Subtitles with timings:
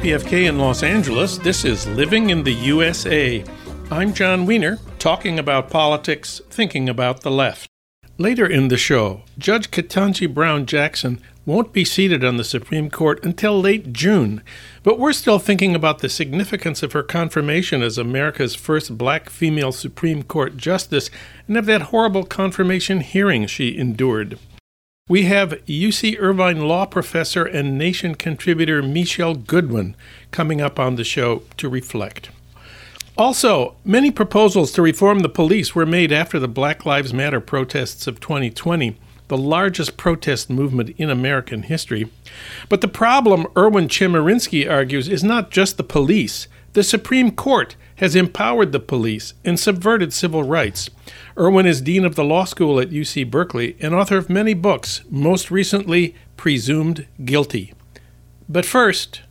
[0.00, 1.36] KPFK in Los Angeles.
[1.36, 3.44] This is Living in the USA.
[3.90, 7.68] I'm Jon Wiener, talking about politics, thinking about the left.
[8.16, 13.22] Later in the show, Judge Ketanji Brown Jackson won't be seated on the Supreme Court
[13.22, 14.42] until late June,
[14.82, 19.70] but we're still thinking about the significance of her confirmation as America's first black female
[19.70, 21.10] Supreme Court justice
[21.46, 24.38] and of that horrible confirmation hearing she endured.
[25.10, 29.96] We have UC Irvine law professor and Nation contributor Michele Goodwin
[30.30, 32.30] coming up on the show to reflect.
[33.18, 38.06] Also, many proposals to reform the police were made after the Black Lives Matter protests
[38.06, 38.96] of 2020,
[39.26, 42.08] the largest protest movement in American history.
[42.68, 46.46] But the problem, Erwin Chemerinsky argues, is not just the police.
[46.74, 50.88] The Supreme Court has empowered the police and subverted civil rights.
[51.40, 55.00] Erwin is Dean of the Law School at UC Berkeley and author of many books,
[55.08, 57.72] most recently, Presumed Guilty.
[58.46, 59.22] But first,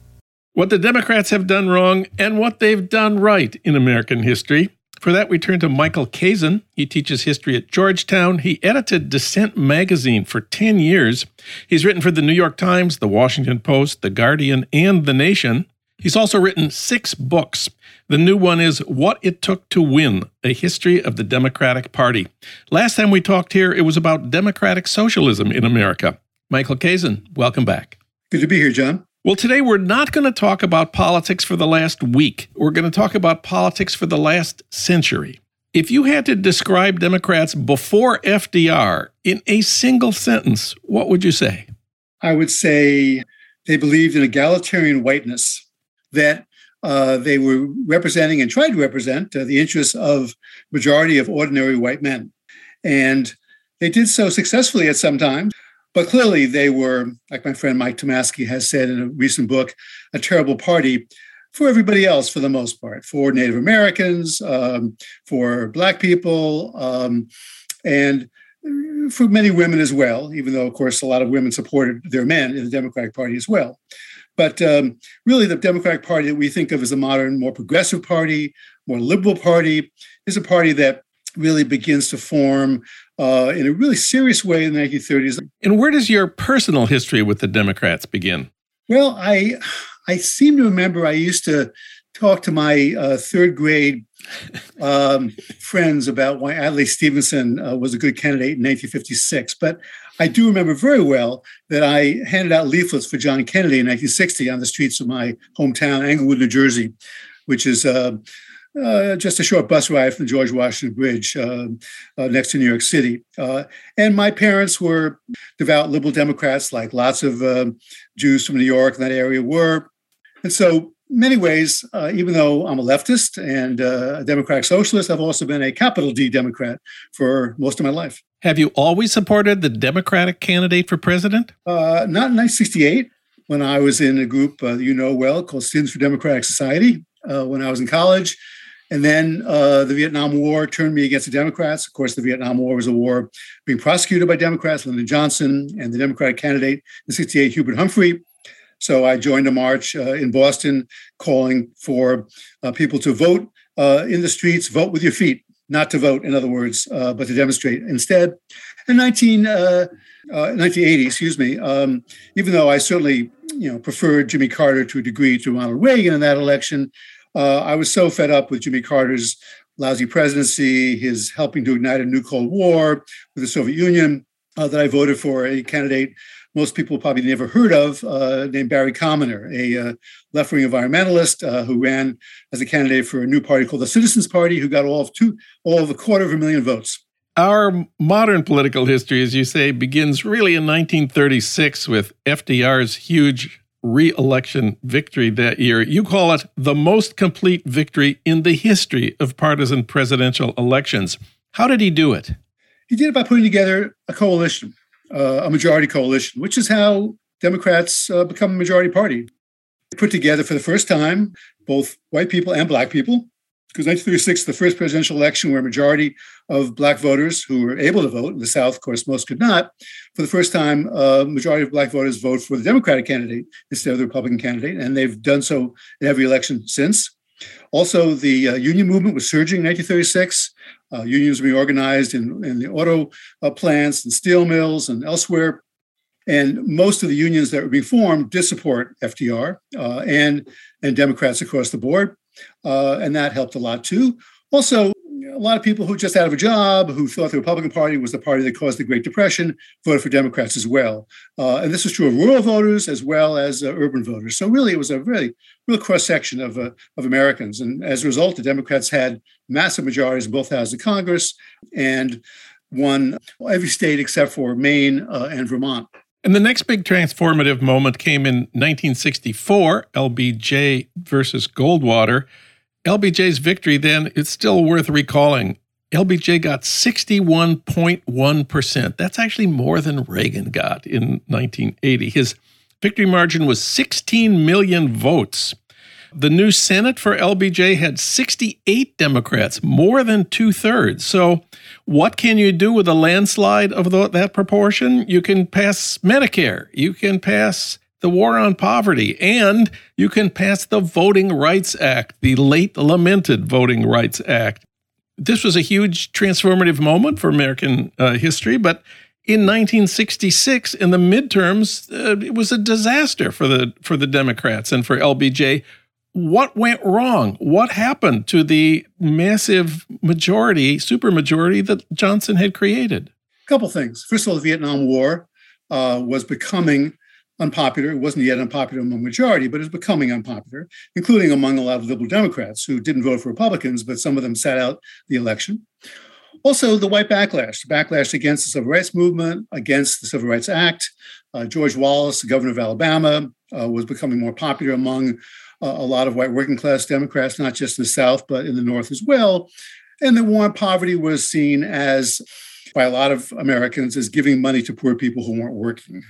[0.53, 4.69] what the Democrats have done wrong and what they've done right in American history.
[4.99, 6.63] For that, we turn to Michael Kazin.
[6.71, 8.39] He teaches history at Georgetown.
[8.39, 11.27] He edited Dissent magazine for 10 years.
[11.67, 15.67] He's written for the New York Times, the Washington Post, the Guardian, and The Nation.
[15.99, 17.69] He's also written six books.
[18.09, 22.25] The new one is What It Took to Win A History of the Democratic Party.
[22.71, 26.19] Last time we talked here, it was about democratic socialism in America.
[26.49, 27.99] Michael Kazin, welcome back.
[28.31, 29.05] Good to be here, Jon.
[29.23, 32.49] Well, today we're not going to talk about politics for the last week.
[32.55, 35.39] We're going to talk about politics for the last century.
[35.75, 41.31] If you had to describe Democrats before FDR in a single sentence, what would you
[41.31, 41.67] say?
[42.23, 43.23] I would say
[43.67, 45.69] they believed in egalitarian whiteness
[46.11, 46.47] that
[46.83, 50.35] uh, they were representing and tried to represent uh, the interests of
[50.71, 52.31] majority of ordinary white men,
[52.83, 53.33] and
[53.79, 55.53] they did so successfully at some times.
[55.93, 59.73] But clearly, they were, like my friend Mike Tomasky has said in a recent book,
[60.13, 61.07] a terrible party
[61.51, 64.95] for everybody else, for the most part, for Native Americans, um,
[65.25, 67.27] for Black people, um,
[67.83, 68.29] and
[69.11, 70.31] for many women as well.
[70.33, 73.35] Even though, of course, a lot of women supported their men in the Democratic Party
[73.35, 73.79] as well.
[74.39, 78.01] But um, really, the Democratic Party that we think of as a modern, more progressive
[78.01, 78.53] party,
[78.87, 79.91] more liberal party,
[80.27, 81.01] is a party that
[81.35, 82.81] really begins to form
[83.19, 85.39] uh, in a really serious way in the 1930s.
[85.61, 88.49] And where does your personal history with the Democrats begin?
[88.87, 89.55] Well, I
[90.07, 91.73] I seem to remember I used to
[92.13, 94.05] talk to my uh, third grade
[94.79, 99.55] um, friends about why Adlai Stevenson uh, was a good candidate in 1956.
[99.55, 99.81] But
[100.19, 104.49] I do remember very well that I handed out leaflets for John Kennedy in 1960
[104.49, 106.93] on the streets of my hometown, Englewood, New Jersey,
[107.45, 108.17] which is uh,
[108.83, 111.67] uh, just a short bus ride from the George Washington Bridge uh,
[112.17, 113.23] uh next to New York City.
[113.37, 113.63] Uh,
[113.97, 115.19] and my parents were
[115.57, 117.71] devout liberal Democrats, like lots of uh,
[118.17, 119.89] Jews from New York and that area were.
[120.43, 125.09] And so many ways, uh, even though I'm a leftist and uh, a democratic socialist,
[125.09, 126.79] I've also been a capital D Democrat
[127.13, 128.21] for most of my life.
[128.41, 131.51] Have you always supported the Democratic candidate for president?
[131.65, 133.11] Uh, not in 1968,
[133.47, 137.03] when I was in a group uh, you know well called Students for Democratic Society
[137.29, 138.37] uh, when I was in college.
[138.91, 141.85] And then uh, the Vietnam War turned me against the Democrats.
[141.85, 143.29] Of course, the Vietnam War was a war
[143.65, 148.23] being prosecuted by Democrats, Lyndon Johnson and the Democratic candidate in 68, Hubert Humphrey.
[148.79, 150.87] So I joined a march uh, in Boston
[151.19, 152.27] calling for
[152.63, 156.35] uh, people to vote in the streets, vote with your feet, not to vote, in
[156.35, 158.33] other words, uh, but to demonstrate instead.
[158.87, 162.03] In 19, 1980, uh, excuse me, um,
[162.35, 166.13] even though I certainly you know preferred Jimmy Carter to a degree to Ronald Reagan
[166.13, 166.91] in that election,
[167.35, 169.37] I was so fed up with Jimmy Carter's
[169.77, 173.05] lousy presidency, his helping to ignite a new Cold War
[173.35, 174.25] with the Soviet Union,
[174.55, 176.13] that I voted for a candidate
[176.55, 179.93] most people probably never heard of, uh, named Barry Commoner, a uh,
[180.33, 182.17] left wing environmentalist uh, who ran
[182.51, 185.13] as a candidate for a new party called the Citizens Party, who got all of
[185.13, 187.03] two, all of a quarter of a million votes.
[187.37, 194.75] Our modern political history, as you say, begins really in 1936 with FDR's huge re-election
[194.83, 195.81] victory that year.
[195.81, 201.17] You call it the most complete victory in the history of partisan presidential elections.
[201.53, 202.31] How did he do it?
[202.89, 204.73] He did it by putting together a coalition
[205.13, 209.29] uh, a majority coalition, which is how Democrats uh, become a majority party.
[209.97, 211.33] Put together for the first time
[211.65, 213.27] both white people and black people,
[213.69, 216.15] because 1936 the first presidential election where a majority
[216.49, 219.39] of black voters who were able to vote in the South, of course, most could
[219.39, 219.71] not.
[220.15, 223.45] For the first time, a uh, majority of black voters vote for the Democratic candidate
[223.69, 227.15] instead of the Republican candidate, and they've done so in every election since.
[227.71, 230.53] Also, the uh, union movement was surging in 1936.
[230.91, 233.09] Uh, unions being organized in, in the auto
[233.41, 235.63] uh, plants and steel mills and elsewhere.
[236.27, 240.47] And most of the unions that were being formed did support FDR uh, and,
[240.83, 242.15] and Democrats across the board.
[242.63, 244.17] Uh, and that helped a lot too.
[244.51, 244.91] Also,
[245.39, 247.95] a lot of people who just out of a job, who thought the Republican Party
[247.95, 251.07] was the party that caused the Great Depression, voted for Democrats as well.
[251.37, 254.37] Uh, and this was true of rural voters as well as uh, urban voters.
[254.37, 255.33] So really, it was a really
[255.65, 257.61] real cross section of uh, of Americans.
[257.61, 261.33] And as a result, the Democrats had massive majorities in both houses of Congress
[261.73, 262.21] and
[262.69, 263.17] won
[263.49, 265.87] every state except for Maine uh, and Vermont.
[266.25, 272.25] And the next big transformative moment came in 1964, LBJ versus Goldwater.
[272.89, 275.59] LBJ's victory then, it's still worth recalling.
[275.91, 278.97] LBJ got 61.1%.
[278.97, 282.09] That's actually more than Reagan got in 1980.
[282.09, 282.33] His
[282.81, 285.53] victory margin was 16 million votes.
[286.13, 291.05] The new Senate for LBJ had 68 Democrats, more than two thirds.
[291.05, 291.43] So,
[291.85, 295.07] what can you do with a landslide of the, that proportion?
[295.07, 300.65] You can pass Medicare, you can pass the war on poverty, and you can pass
[300.65, 304.65] the Voting Rights Act, the late lamented Voting Rights Act.
[305.17, 308.83] This was a huge transformative moment for American uh, history, but
[309.25, 314.71] in 1966, in the midterms, uh, it was a disaster for the for the Democrats
[314.71, 315.63] and for LBJ.
[316.13, 317.35] What went wrong?
[317.39, 323.11] What happened to the massive majority, supermajority that Johnson had created?
[323.45, 324.03] A couple things.
[324.03, 325.27] First of all, the Vietnam War
[325.69, 326.97] uh, was becoming
[327.39, 327.91] unpopular.
[327.91, 331.79] It wasn't yet unpopular among the majority, but it's becoming unpopular, including among a lot
[331.79, 335.15] of liberal Democrats who didn't vote for Republicans, but some of them sat out the
[335.15, 335.65] election.
[336.43, 340.47] Also, the white backlash, the backlash against the civil rights movement, against the Civil Rights
[340.47, 340.89] Act.
[341.33, 345.17] Uh, George Wallace, the governor of Alabama, uh, was becoming more popular among
[345.61, 348.55] uh, a lot of white working class Democrats, not just in the South, but in
[348.55, 349.49] the North as well.
[350.01, 352.21] And the war on poverty was seen as,
[352.73, 356.03] by a lot of Americans, as giving money to poor people who weren't working.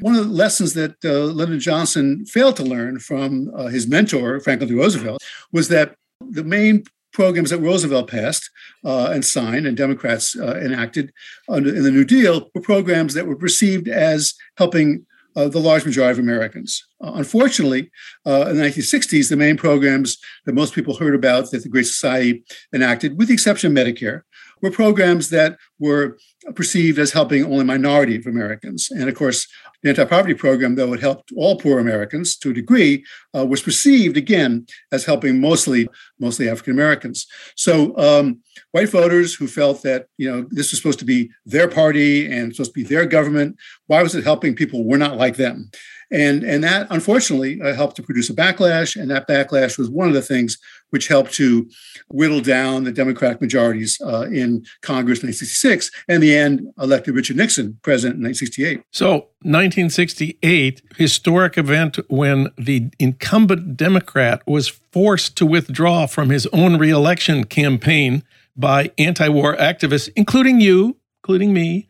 [0.00, 4.40] One of the lessons that uh, Lyndon Johnson failed to learn from uh, his mentor,
[4.40, 4.74] Franklin D.
[4.74, 8.50] Roosevelt, was that the main programs that Roosevelt passed
[8.84, 11.12] uh, and signed and Democrats uh, enacted
[11.48, 15.06] under, in the New Deal were programs that were perceived as helping
[15.36, 16.86] uh, the large majority of Americans.
[17.00, 17.90] Uh, unfortunately,
[18.26, 21.86] uh, in the 1960s, the main programs that most people heard about that the Great
[21.86, 24.22] Society enacted, with the exception of Medicare,
[24.62, 26.18] were programs that were
[26.54, 28.90] perceived as helping only minority of Americans.
[28.90, 29.46] And of course,
[29.82, 33.04] the anti-poverty program, though it helped all poor Americans to a degree,
[33.36, 35.88] uh, was perceived again as helping mostly
[36.18, 37.26] mostly African Americans.
[37.56, 38.40] So um,
[38.72, 42.54] white voters who felt that you know this was supposed to be their party and
[42.54, 43.56] supposed to be their government,
[43.86, 45.70] why was it helping people who were not like them?
[46.10, 49.00] And, and that unfortunately uh, helped to produce a backlash.
[49.00, 50.58] And that backlash was one of the things
[50.90, 51.68] which helped to
[52.08, 57.36] whittle down the Democratic majorities uh, in Congress in 1966 and the end elected Richard
[57.36, 58.82] Nixon president in 1968.
[58.92, 59.12] So
[59.42, 67.44] 1968, historic event when the incumbent Democrat was forced to withdraw from his own reelection
[67.44, 68.22] campaign
[68.56, 71.88] by anti-war activists, including you, including me.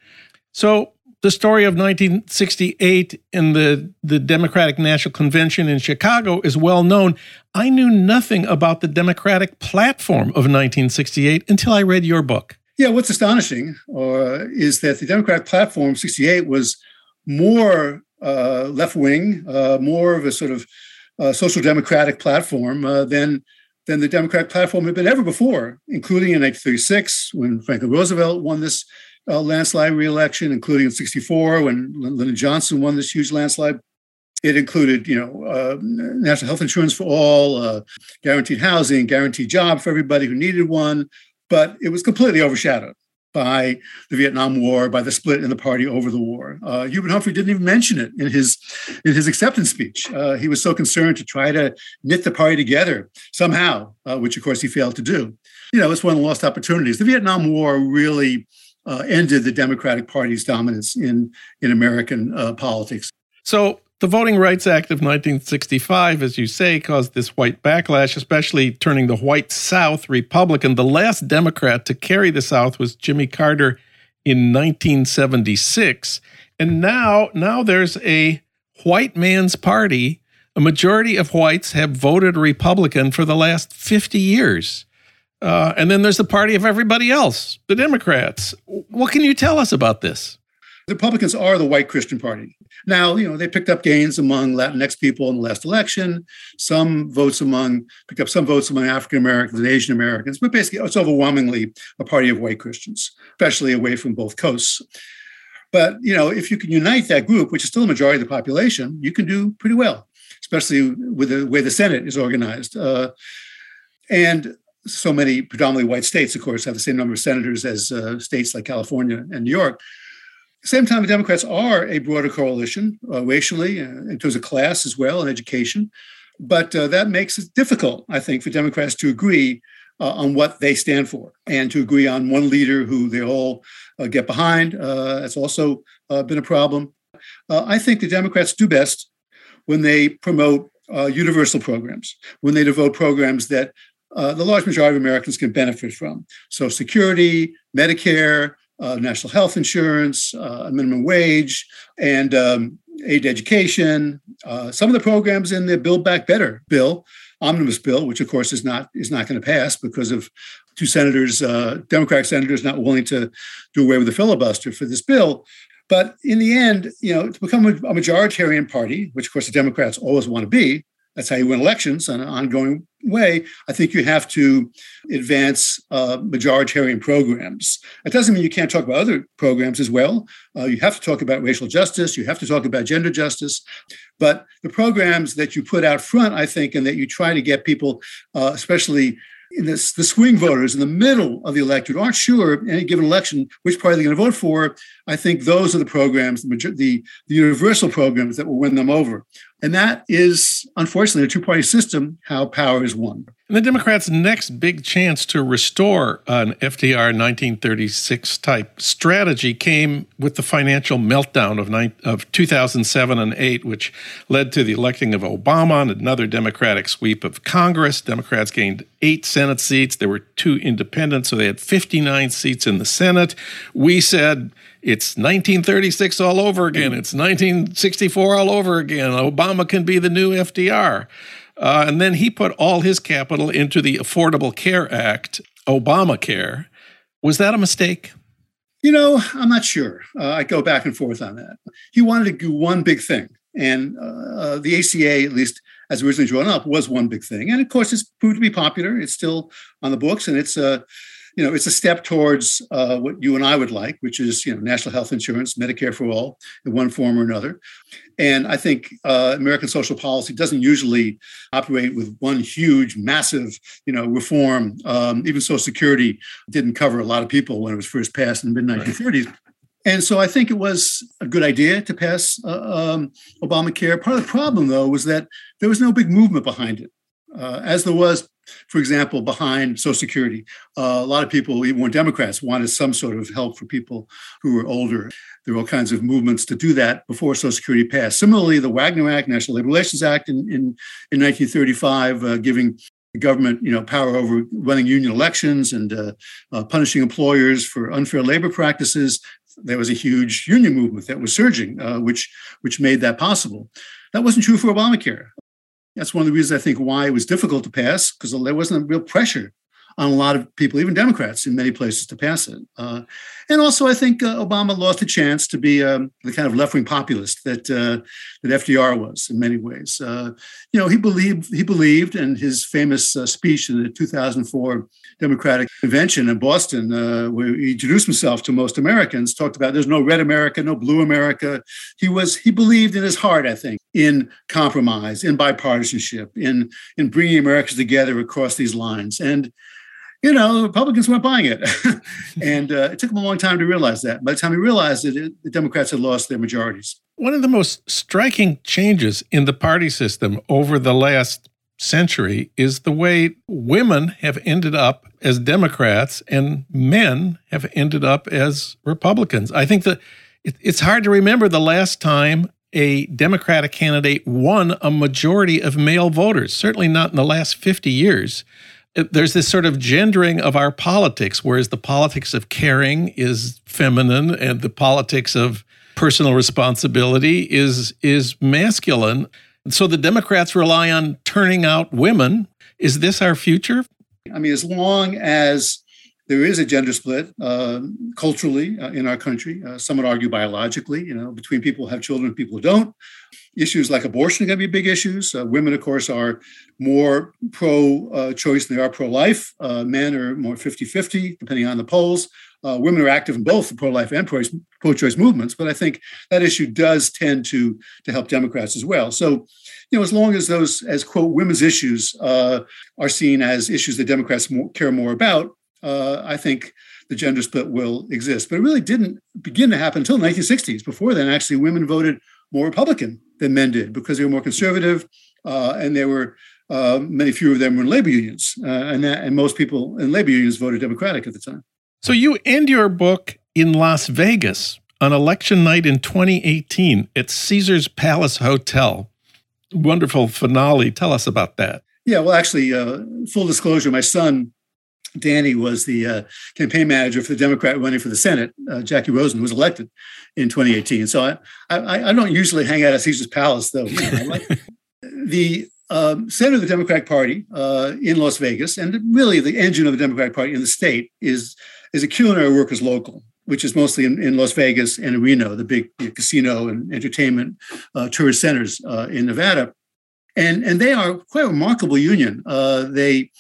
[0.53, 0.94] So
[1.25, 7.17] the story of 1968 in the, the Democratic National Convention in Chicago is well known.
[7.55, 12.59] I knew nothing about the Democratic platform of 1968 until I read your book.
[12.77, 16.77] Yeah, what's astonishing uh, is that the Democratic platform 68 was
[17.27, 20.67] more uh, left wing, uh, more of a sort of
[21.19, 23.43] uh, social democratic platform uh, than
[23.87, 28.61] than the Democratic platform had been ever before, including in 1936 when Franklin Roosevelt won
[28.61, 28.85] this
[29.29, 33.81] uh, landslide reelection, including in 64 when Lyndon Johnson won this huge landslide.
[34.43, 37.81] It included, you know, uh, national health insurance for all, uh,
[38.23, 41.09] guaranteed housing, guaranteed job for everybody who needed one.
[41.49, 42.95] But it was completely overshadowed
[43.35, 46.59] by the Vietnam War, by the split in the party over the war.
[46.63, 48.57] Uh, Hubert Humphrey didn't even mention it in his
[49.05, 50.11] in his acceptance speech.
[50.13, 54.37] Uh, he was so concerned to try to knit the party together somehow, uh, which
[54.37, 55.37] of course he failed to do.
[55.73, 56.99] You know, it's one of the lost opportunities.
[56.99, 58.47] The Vietnam War really
[58.87, 63.11] uh, ended the Democratic Party's dominance in in American uh, politics.
[63.43, 68.73] So the Voting Rights Act of 1965, as you say, caused this white backlash, especially
[68.73, 70.75] turning the white South Republican.
[70.75, 73.79] The last Democrat to carry the South was Jimmy Carter
[74.25, 76.21] in 1976,
[76.59, 78.43] and now now there's a
[78.83, 80.21] white man's party.
[80.57, 84.87] A majority of whites have voted Republican for the last 50 years.
[85.43, 88.55] Uh, and then there's the party of everybody else, the Democrats.
[88.67, 90.39] What can you tell us about this?
[90.87, 92.57] The Republicans are the white Christian party.
[92.87, 96.27] Now, you know, they picked up gains among Latinx people in the last election,
[96.59, 100.81] some votes among, picked up some votes among African Americans and Asian Americans, but basically
[100.81, 104.83] it's overwhelmingly a party of white Christians, especially away from both coasts.
[105.73, 108.29] But you know, if you can unite that group, which is still a majority of
[108.29, 110.07] the population, you can do pretty well,
[110.41, 112.77] especially with the way the Senate is organized.
[112.77, 113.13] Uh,
[114.11, 117.91] and so many predominantly white states, of course, have the same number of senators as
[117.91, 119.75] uh, states like California and New York.
[119.75, 124.37] At the same time, the Democrats are a broader coalition uh, racially, uh, in terms
[124.37, 125.91] of class as well, and education.
[126.41, 129.63] But uh, that makes it difficult, I think, for Democrats to agree
[130.01, 133.63] uh, on what they stand for and to agree on one leader who they all
[133.99, 134.73] uh, get behind.
[134.73, 136.93] That's also been a problem.
[137.49, 139.11] I think the Democrats do best
[139.67, 143.73] when they promote uh, universal programs, when they devote programs that
[144.15, 146.27] the large majority of Americans can benefit from.
[146.49, 151.67] So, security, Medicare, national health insurance, a minimum wage,
[151.99, 154.21] and um, aid education.
[154.71, 157.05] some of the programs in the Build Back Better bill
[157.45, 160.31] omnibus bill, which of course is not is not going to pass because of
[160.77, 163.31] two senators, uh, Democratic senators, not willing to
[163.75, 165.45] do away with the filibuster for this bill.
[165.89, 169.53] But in the end, you know, to become a majoritarian party, which of course the
[169.53, 173.45] Democrats always want to be, that's how you win elections on an ongoing way.
[173.69, 174.71] I think you have to
[175.13, 177.79] advance uh, majoritarian programs.
[178.05, 180.27] It doesn't mean you can't talk about other programs as well.
[180.57, 182.17] Uh, you have to talk about racial justice.
[182.17, 183.63] You have to talk about gender justice.
[184.19, 187.43] But the programs that you put out front, I think, and that you try to
[187.43, 188.03] get people,
[188.35, 189.19] uh, especially
[189.57, 192.85] in this, the swing voters in the middle of the electorate aren't sure in any
[192.85, 194.77] given election which party they're going to vote for.
[195.07, 199.25] I think those are the programs, the, the universal programs that will win them over.
[199.65, 203.27] And that is, unfortunately, a two party system, how power is won.
[203.49, 210.35] And the Democrats' next big chance to restore an FDR 1936 type strategy came with
[210.35, 213.91] the financial meltdown of, ni- of 2007 and 8, which
[214.29, 218.03] led to the electing of Obama and another Democratic sweep of Congress.
[218.03, 219.97] Democrats gained eight Senate seats.
[219.97, 223.35] There were two independents, so they had 59 seats in the Senate.
[223.73, 224.53] We said,
[224.85, 226.93] it's 1936 all over again.
[226.93, 229.13] It's 1964 all over again.
[229.13, 231.07] Obama can be the new FDR.
[231.57, 236.67] Uh, and then he put all his capital into the Affordable Care Act, Obamacare.
[237.23, 238.13] Was that a mistake?
[238.83, 240.03] You know, I'm not sure.
[240.19, 241.57] Uh, I go back and forth on that.
[241.93, 243.31] He wanted to do one big thing.
[243.57, 247.51] And uh, the ACA, at least as originally drawn up, was one big thing.
[247.51, 249.01] And of course, it's proved to be popular.
[249.01, 249.51] It's still
[249.83, 250.79] on the books and it's a uh,
[251.37, 254.47] you know, it's a step towards uh, what you and I would like, which is,
[254.47, 257.61] you know, national health insurance, Medicare for all, in one form or another.
[258.19, 261.19] And I think uh, American social policy doesn't usually
[261.53, 264.77] operate with one huge, massive, you know, reform.
[264.85, 268.45] Um, even Social Security didn't cover a lot of people when it was first passed
[268.45, 269.27] in the mid 1930s.
[269.27, 269.35] Right.
[269.87, 273.13] And so I think it was a good idea to pass uh, um,
[273.43, 274.01] Obamacare.
[274.01, 275.29] Part of the problem, though, was that
[275.61, 276.91] there was no big movement behind it,
[277.39, 278.29] uh, as there was
[278.69, 280.45] for example, behind Social Security.
[280.77, 284.09] Uh, a lot of people, even when Democrats, wanted some sort of help for people
[284.43, 285.11] who were older.
[285.45, 288.19] There were all kinds of movements to do that before Social Security passed.
[288.19, 290.77] Similarly, the Wagner Act, National Labor Relations Act in, in,
[291.11, 292.79] in 1935, uh, giving
[293.13, 296.13] the government, you know, power over running union elections and uh,
[296.53, 299.21] uh, punishing employers for unfair labor practices.
[299.57, 302.29] There was a huge union movement that was surging, uh, which
[302.63, 303.71] which made that possible.
[304.13, 305.27] That wasn't true for Obamacare.
[305.97, 308.55] That's one of the reasons I think why it was difficult to pass because there
[308.55, 309.53] wasn't a real pressure
[309.97, 312.59] on a lot of people, even Democrats in many places, to pass it.
[312.77, 313.03] Uh,
[313.49, 316.55] and also, I think uh, Obama lost a chance to be um, the kind of
[316.55, 318.05] left-wing populist that uh,
[318.43, 320.01] that FDR was in many ways.
[320.01, 320.31] Uh,
[320.73, 324.89] you know, he believed he believed, and his famous uh, speech in the 2004
[325.21, 329.87] Democratic Convention in Boston, uh, where he introduced himself to most Americans, talked about there's
[329.87, 331.63] no red America, no blue America.
[331.99, 337.11] He was he believed in his heart, I think, in compromise, in bipartisanship, in in
[337.11, 339.53] bringing Americans together across these lines, and
[340.25, 341.61] you know, the Republicans weren't buying it.
[342.43, 344.25] and uh, it took them a long time to realize that.
[344.25, 346.99] By the time he realized it, it, the Democrats had lost their majorities.
[347.17, 352.81] One of the most striking changes in the party system over the last century is
[352.81, 359.53] the way women have ended up as Democrats and men have ended up as Republicans.
[359.53, 360.01] I think that
[360.43, 365.77] it, it's hard to remember the last time a Democratic candidate won a majority of
[365.77, 368.43] male voters, certainly not in the last 50 years
[368.95, 374.35] there's this sort of gendering of our politics, whereas the politics of caring is feminine
[374.35, 375.65] and the politics of
[375.97, 379.27] personal responsibility is is masculine.
[379.69, 382.49] So the Democrats rely on turning out women.
[382.79, 383.85] Is this our future?
[384.33, 385.83] I mean, as long as
[386.29, 387.81] there is a gender split uh,
[388.17, 391.91] culturally uh, in our country, uh, some would argue biologically, you know, between people who
[391.91, 392.95] have children and people who don't.
[393.57, 395.35] Issues like abortion are going to be big issues.
[395.35, 396.41] Uh, women, of course, are
[396.79, 399.55] more pro uh, choice than they are pro life.
[399.61, 402.29] Uh, men are more 50 50, depending on the polls.
[402.65, 405.55] Uh, women are active in both the pro life and pro choice movements.
[405.55, 409.11] But I think that issue does tend to, to help Democrats as well.
[409.11, 409.47] So,
[409.91, 412.61] you know, as long as those, as quote, women's issues uh,
[412.99, 415.51] are seen as issues that Democrats more, care more about,
[415.83, 416.73] uh, I think
[417.11, 418.49] the gender split will exist.
[418.49, 420.85] But it really didn't begin to happen until the 1960s.
[420.85, 422.19] Before then, actually, women voted
[422.55, 425.07] more Republican than men did because they were more conservative,
[425.45, 426.37] uh, and there were
[426.71, 429.99] uh, many fewer of them were in labor unions, uh, and that, and most people
[429.99, 431.63] in labor unions voted Democratic at the time.
[432.03, 437.89] So you end your book in Las Vegas on election night in 2018 at Caesar's
[437.89, 439.11] Palace Hotel.
[439.73, 440.91] Wonderful finale.
[440.91, 441.83] Tell us about that.
[442.07, 443.01] Yeah, well, actually, uh,
[443.33, 444.53] full disclosure, my son
[445.19, 446.23] Danny was the uh,
[446.57, 449.91] campaign manager for the Democrat running for the Senate, uh, Jacky Rosen, who was elected
[450.37, 451.07] in 2018.
[451.07, 451.39] So I,
[451.71, 453.87] I, I don't usually hang out at Caesar's Palace, though.
[453.95, 454.49] You know, like
[455.03, 459.87] the um, center of the Democratic Party uh, in Las Vegas, and really the engine
[459.87, 461.57] of the Democratic Party in the state, is
[461.93, 465.65] is a culinary workers local, which is mostly in, in Las Vegas and Reno, the
[465.65, 467.57] big you know, casino and entertainment
[467.95, 469.73] uh, tourist centers uh, in Nevada.
[470.37, 472.43] And, and they are quite a remarkable union.
[472.45, 473.31] Uh, they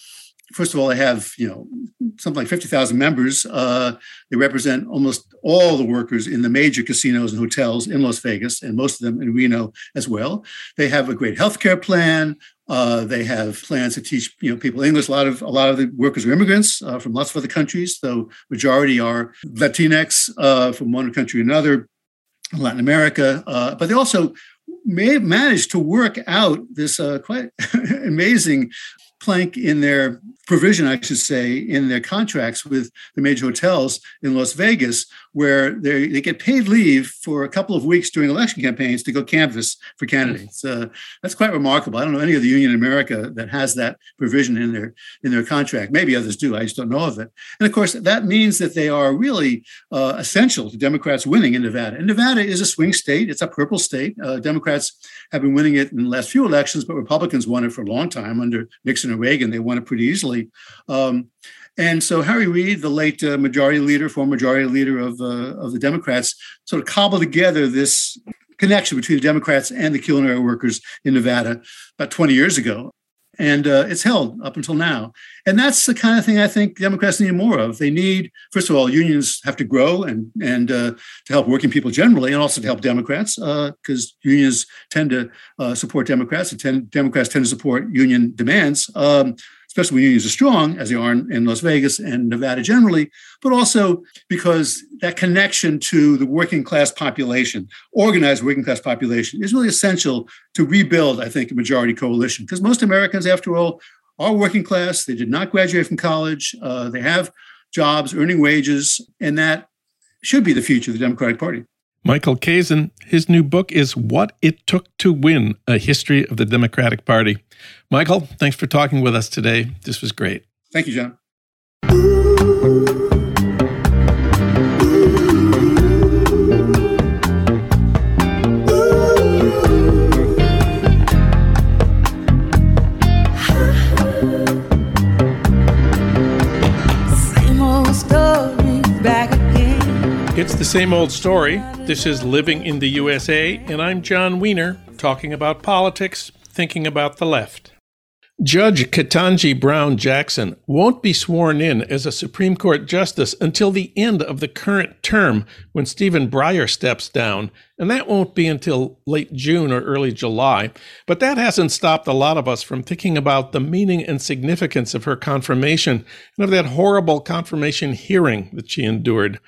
[0.54, 1.66] first of all, they have you know
[2.18, 3.44] something like fifty thousand members.
[3.44, 3.96] Uh,
[4.30, 8.62] they represent almost all the workers in the major casinos and hotels in Las Vegas,
[8.62, 10.44] and most of them in Reno as well.
[10.76, 12.36] They have a great healthcare plan.
[12.68, 15.08] Uh, they have plans to teach you know people English.
[15.08, 17.48] A lot of a lot of the workers are immigrants uh, from lots of other
[17.48, 17.98] countries.
[17.98, 21.88] So majority are Latinx uh, from one country or another,
[22.52, 23.42] Latin America.
[23.46, 24.34] Uh, but they also
[24.84, 27.50] may have managed to work out this uh, quite
[28.06, 28.70] amazing
[29.24, 34.36] plank in their provision, I should say, in their contracts with the major hotels in
[34.36, 38.62] Las Vegas, where they, they get paid leave for a couple of weeks during election
[38.62, 40.64] campaigns to go canvass for candidates.
[40.64, 40.86] Uh,
[41.22, 41.98] that's quite remarkable.
[41.98, 44.94] I don't know any of the union in America that has that provision in their
[45.22, 45.92] in their contract.
[45.92, 46.56] Maybe others do.
[46.56, 47.30] I just don't know of it.
[47.58, 51.62] And of course, that means that they are really uh, essential to Democrats winning in
[51.62, 51.96] Nevada.
[51.96, 53.30] And Nevada is a swing state.
[53.30, 54.16] It's a purple state.
[54.22, 54.92] Uh, Democrats
[55.32, 57.86] have been winning it in the last few elections, but Republicans won it for a
[57.86, 59.50] long time under Nixon Reagan.
[59.50, 60.50] They won it pretty easily.
[60.88, 61.28] Um,
[61.76, 65.72] and so Harry Reid, the late uh, majority leader, former majority leader of, uh, of
[65.72, 68.16] the Democrats, sort of cobbled together this
[68.58, 71.60] connection between the Democrats and the culinary workers in Nevada
[71.98, 72.92] about 20 years ago.
[73.38, 75.12] And uh, it's held up until now.
[75.46, 77.78] And that's the kind of thing I think Democrats need more of.
[77.78, 80.92] They need, first of all, unions have to grow and, and uh,
[81.26, 85.30] to help working people generally, and also to help Democrats, because uh, unions tend to
[85.58, 88.90] uh, support Democrats, and tend, Democrats tend to support union demands.
[88.94, 89.36] Um,
[89.74, 93.10] especially when unions are strong, as they are in, in, Las Vegas and Nevada generally,
[93.42, 99.52] but also because that connection to the working class population, organized working class population, is
[99.52, 102.44] really essential to rebuild, I think, a majority coalition.
[102.44, 103.80] Because most Americans, after all,
[104.20, 105.04] are working class.
[105.04, 106.54] They did not graduate from college.
[106.62, 107.32] Uh, they have
[107.72, 109.68] jobs, earning wages, and that
[110.22, 111.64] should be the future of the Democratic Party.
[112.06, 116.44] Michael Kazin, his new book is What It Took to Win A History of the
[116.44, 117.38] Democratic Party.
[117.90, 119.70] Michael, thanks for talking with us today.
[119.84, 120.44] This was great.
[120.70, 121.18] Thank you, Jon.
[140.44, 141.56] It's the same old story.
[141.86, 147.16] This is Living in the USA, and I'm Jon Wiener, talking about politics, thinking about
[147.16, 147.72] the left.
[148.42, 153.90] Judge Ketanji Brown Jackson won't be sworn in as a Supreme Court justice until the
[153.96, 159.00] end of the current term when Stephen Breyer steps down, and that won't be until
[159.06, 160.72] late June or early July.
[161.06, 164.94] But that hasn't stopped a lot of us from thinking about the meaning and significance
[164.94, 166.04] of her confirmation
[166.36, 169.40] and of that horrible confirmation hearing that she endured.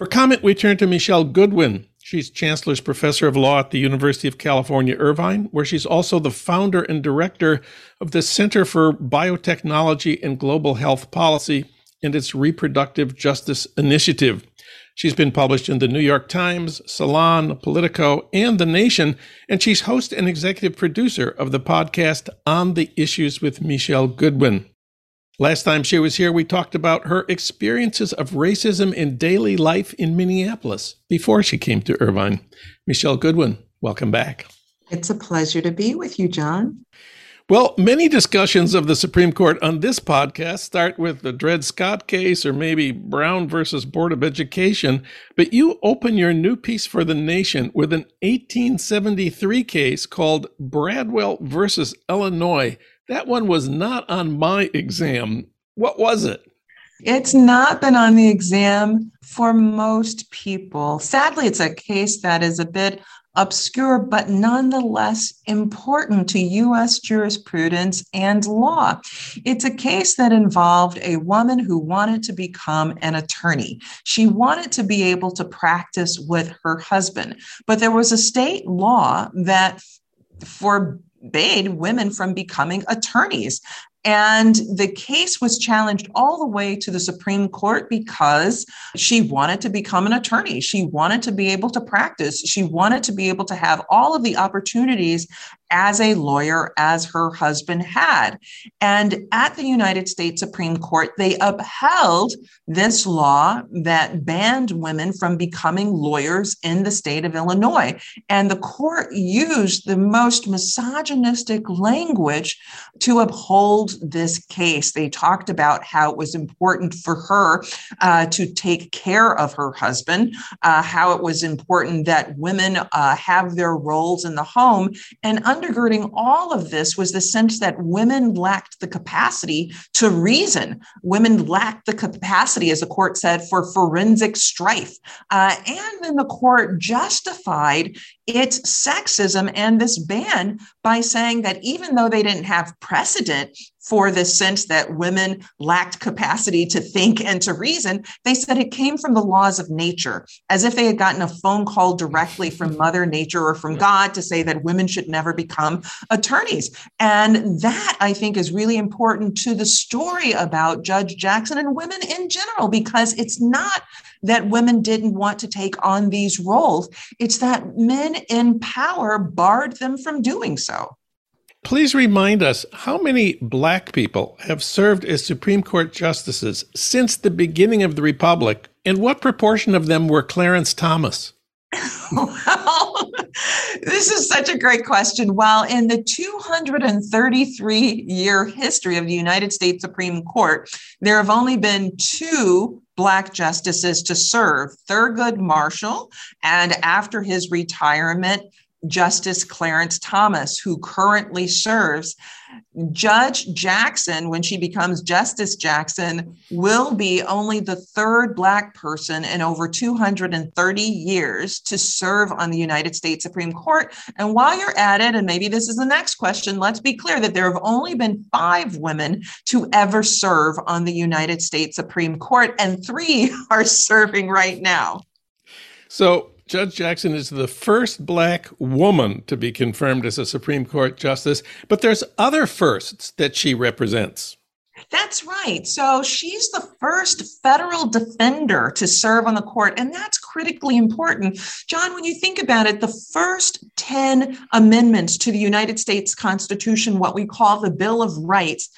[0.00, 1.86] For comment, we turn to Michele Goodwin.
[2.02, 6.30] She's Chancellor's Professor of Law at the University of California, Irvine, where she's also the
[6.30, 7.60] founder and director
[8.00, 11.66] of the Center for Biotechnology and Global Health Policy
[12.02, 14.46] and its Reproductive Justice Initiative.
[14.94, 19.18] She's been published in the New York Times, Salon, Politico, and The Nation,
[19.50, 24.64] and she's host and executive producer of the podcast On the Issues with Michele Goodwin.
[25.40, 29.94] Last time she was here, we talked about her experiences of racism in daily life
[29.94, 32.40] in Minneapolis before she came to Irvine.
[32.86, 34.48] Michele Goodwin, welcome back.
[34.90, 36.84] It's a pleasure to be with you, Jon.
[37.50, 42.06] Well, many discussions of the Supreme Court on this podcast start with the Dred Scott
[42.06, 45.02] case or maybe Brown versus Board of Education,
[45.34, 51.38] but you open your new piece for the nation with an 1873 case called Bradwell
[51.40, 52.78] versus Illinois.
[53.08, 55.48] That one was not on my exam.
[55.74, 56.44] What was it?
[57.00, 61.00] It's not been on the exam for most people.
[61.00, 63.00] Sadly, it's a case that is a bit
[63.36, 66.98] obscure, but nonetheless important to U.S.
[66.98, 69.00] jurisprudence and law.
[69.44, 73.80] It's a case that involved a woman who wanted to become an attorney.
[74.04, 78.66] She wanted to be able to practice with her husband, but there was a state
[78.66, 79.80] law that
[80.44, 83.60] forbade women from becoming attorneys.
[84.04, 88.64] And the case was challenged all the way to the Supreme Court because
[88.96, 90.60] she wanted to become an attorney.
[90.60, 92.40] She wanted to be able to practice.
[92.40, 95.26] She wanted to be able to have all of the opportunities
[95.70, 98.38] as a lawyer as her husband had.
[98.80, 102.32] And at the United States Supreme Court, they upheld
[102.66, 108.00] this law that banned women from becoming lawyers in the state of Illinois.
[108.28, 112.58] And the court used the most misogynistic language
[113.00, 114.92] to uphold this case.
[114.92, 117.62] They talked about how it was important for her
[118.00, 123.16] uh, to take care of her husband, uh, how it was important that women uh,
[123.16, 124.90] have their roles in the home,
[125.22, 130.80] and undergirding all of this was the sense that women lacked the capacity to reason.
[131.02, 134.96] Women lacked the capacity, as the court said, for forensic strife.
[135.30, 137.96] Uh, and then the court justified
[138.26, 144.10] its sexism and this ban by saying that even though they didn't have precedent for
[144.10, 148.98] this sense that women lacked capacity to think and to reason, they said it came
[148.98, 152.76] from the laws of nature, as if they had gotten a phone call directly from
[152.80, 156.70] Mother Nature or from God to say that women should never become attorneys.
[156.98, 162.00] And that, I think, is really important to the story about Judge Jackson and women
[162.02, 163.82] in general, because it's not
[164.22, 166.88] that women didn't want to take on these roles.
[167.18, 170.96] It's that men in power barred them from doing so.
[171.62, 177.30] Please remind us how many black people have served as Supreme Court justices since the
[177.30, 181.34] beginning of the Republic, and what proportion of them were Clarence Thomas?
[182.12, 183.10] well,
[183.82, 185.36] this is such a great question.
[185.36, 190.68] While in the 233 year history of the United States Supreme Court,
[191.00, 196.10] there have only been two Black justices to serve Thurgood Marshall,
[196.42, 198.42] and after his retirement,
[198.86, 202.16] Justice Clarence Thomas, who currently serves.
[202.92, 209.42] Judge Jackson, when she becomes Justice Jackson, will be only the third Black person in
[209.42, 213.94] over 230 years to serve on the United States Supreme Court.
[214.16, 217.20] And while you're at it, and maybe this is the next question, let's be clear
[217.20, 222.18] that there have only been five women to ever serve on the United States Supreme
[222.18, 225.02] Court, and three are serving right now.
[225.88, 230.96] So, Judge Jackson is the first black woman to be confirmed as a Supreme Court
[230.96, 234.36] justice, but there's other firsts that she represents.
[234.90, 235.64] That's right.
[235.64, 241.38] So she's the first federal defender to serve on the court, and that's critically important.
[241.68, 246.98] Jon, when you think about it, the first 10 amendments to the United States Constitution,
[246.98, 248.70] what we call the Bill of Rights,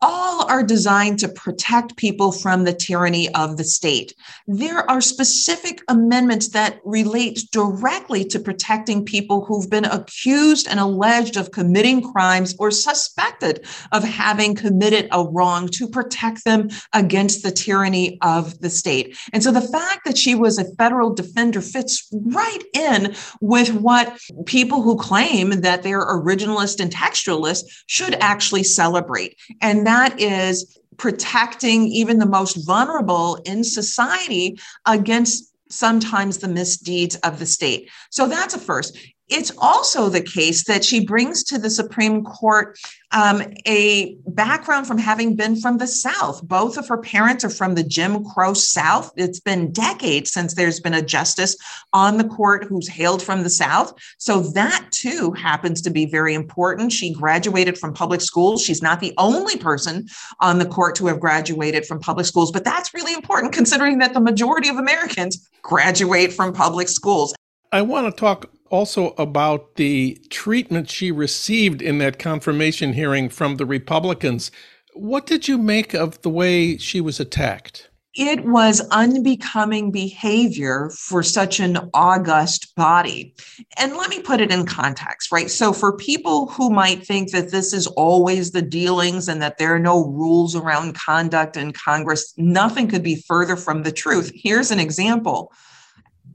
[0.00, 4.14] all are designed to protect people from the tyranny of the state.
[4.46, 11.36] There are specific amendments that relate directly to protecting people who've been accused and alleged
[11.36, 17.50] of committing crimes or suspected of having committed a wrong to protect them against the
[17.50, 19.18] tyranny of the state.
[19.32, 24.16] And so the fact that she was a federal defender fits right in with what
[24.46, 29.36] people who claim that they're originalist and textualist should actually celebrate.
[29.60, 37.38] And that is protecting even the most vulnerable in society against sometimes the misdeeds of
[37.38, 37.90] the state.
[38.10, 38.98] So that's a first.
[39.28, 42.78] It's also the case that she brings to the Supreme Court
[43.10, 46.42] um, a background from having been from the South.
[46.42, 49.10] Both of her parents are from the Jim Crow South.
[49.16, 51.56] It's been decades since there's been a justice
[51.92, 53.94] on the court who's hailed from the South.
[54.18, 56.92] So that too happens to be very important.
[56.92, 58.62] She graduated from public schools.
[58.62, 60.06] She's not the only person
[60.40, 64.14] on the court to have graduated from public schools, but that's really important considering that
[64.14, 67.34] the majority of Americans graduate from public schools.
[67.72, 73.56] I want to talk also about the treatment she received in that confirmation hearing from
[73.56, 74.50] the Republicans.
[74.94, 77.88] What did you make of the way she was attacked?
[78.18, 83.32] it was unbecoming behavior for such an august body.
[83.78, 85.48] And let me put it in context, right?
[85.48, 89.72] So, for people who might think that this is always the dealings and that there
[89.72, 94.32] are no rules around conduct in Congress, nothing could be further from the truth.
[94.34, 95.52] Here's an example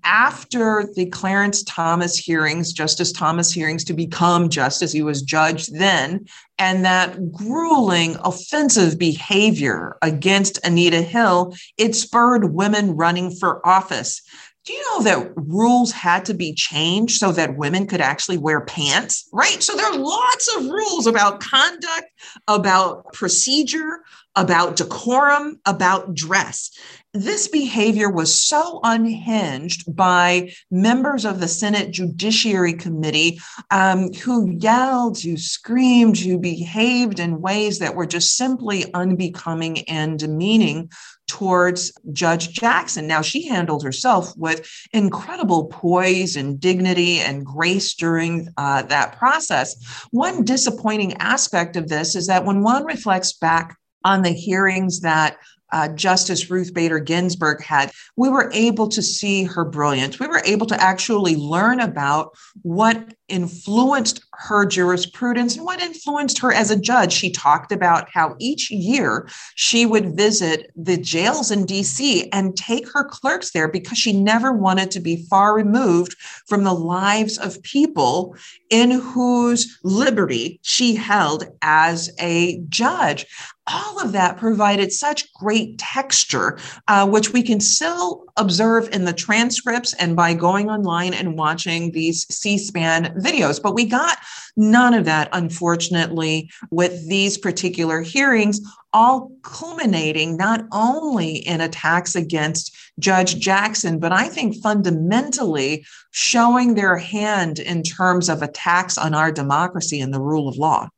[0.04, 6.26] after the Clarence Thomas hearings, Justice Thomas hearings to become justice, he was judged then,
[6.58, 14.22] and that grueling offensive behavior against Anita Hill, it spurred women running for office.
[14.66, 18.62] Do you know that rules had to be changed so that women could actually wear
[18.62, 19.28] pants?
[19.34, 19.62] Right.
[19.62, 22.08] So there are lots of rules about conduct,
[22.48, 24.00] about procedure,
[24.36, 26.72] about decorum, about dress
[27.13, 35.19] this behavior was so unhinged by members of the Senate Judiciary Committee um, who yelled,
[35.19, 40.89] who screamed, who behaved in ways that were just simply unbecoming and demeaning
[41.28, 43.08] towards Judge Jackson.
[43.08, 49.76] Now, she handled herself with incredible poise and dignity and grace during uh, that process.
[50.10, 55.38] One disappointing aspect of this is that when one reflects back on the hearings that
[55.73, 60.19] uh, Justice Ruth Bader Ginsburg had, we were able to see her brilliance.
[60.19, 66.53] We were able to actually learn about what influenced her jurisprudence and what influenced her
[66.53, 67.12] as a judge.
[67.12, 72.88] She talked about how each year she would visit the jails in DC and take
[72.93, 76.15] her clerks there because she never wanted to be far removed
[76.47, 78.36] from the lives of people
[78.69, 83.25] in whose liberty she held as a judge
[83.67, 89.13] all of that provided such great texture, uh, which we can still observe in the
[89.13, 93.62] transcripts and by going online and watching these C SPAN videos.
[93.62, 94.17] But we got
[94.58, 98.60] none of that, unfortunately, with these particular hearings,
[98.91, 106.97] all culminating not only in attacks against Judge Jackson, but I think fundamentally showing their
[106.97, 110.89] hand in terms of attacks on our democracy and the rule of law.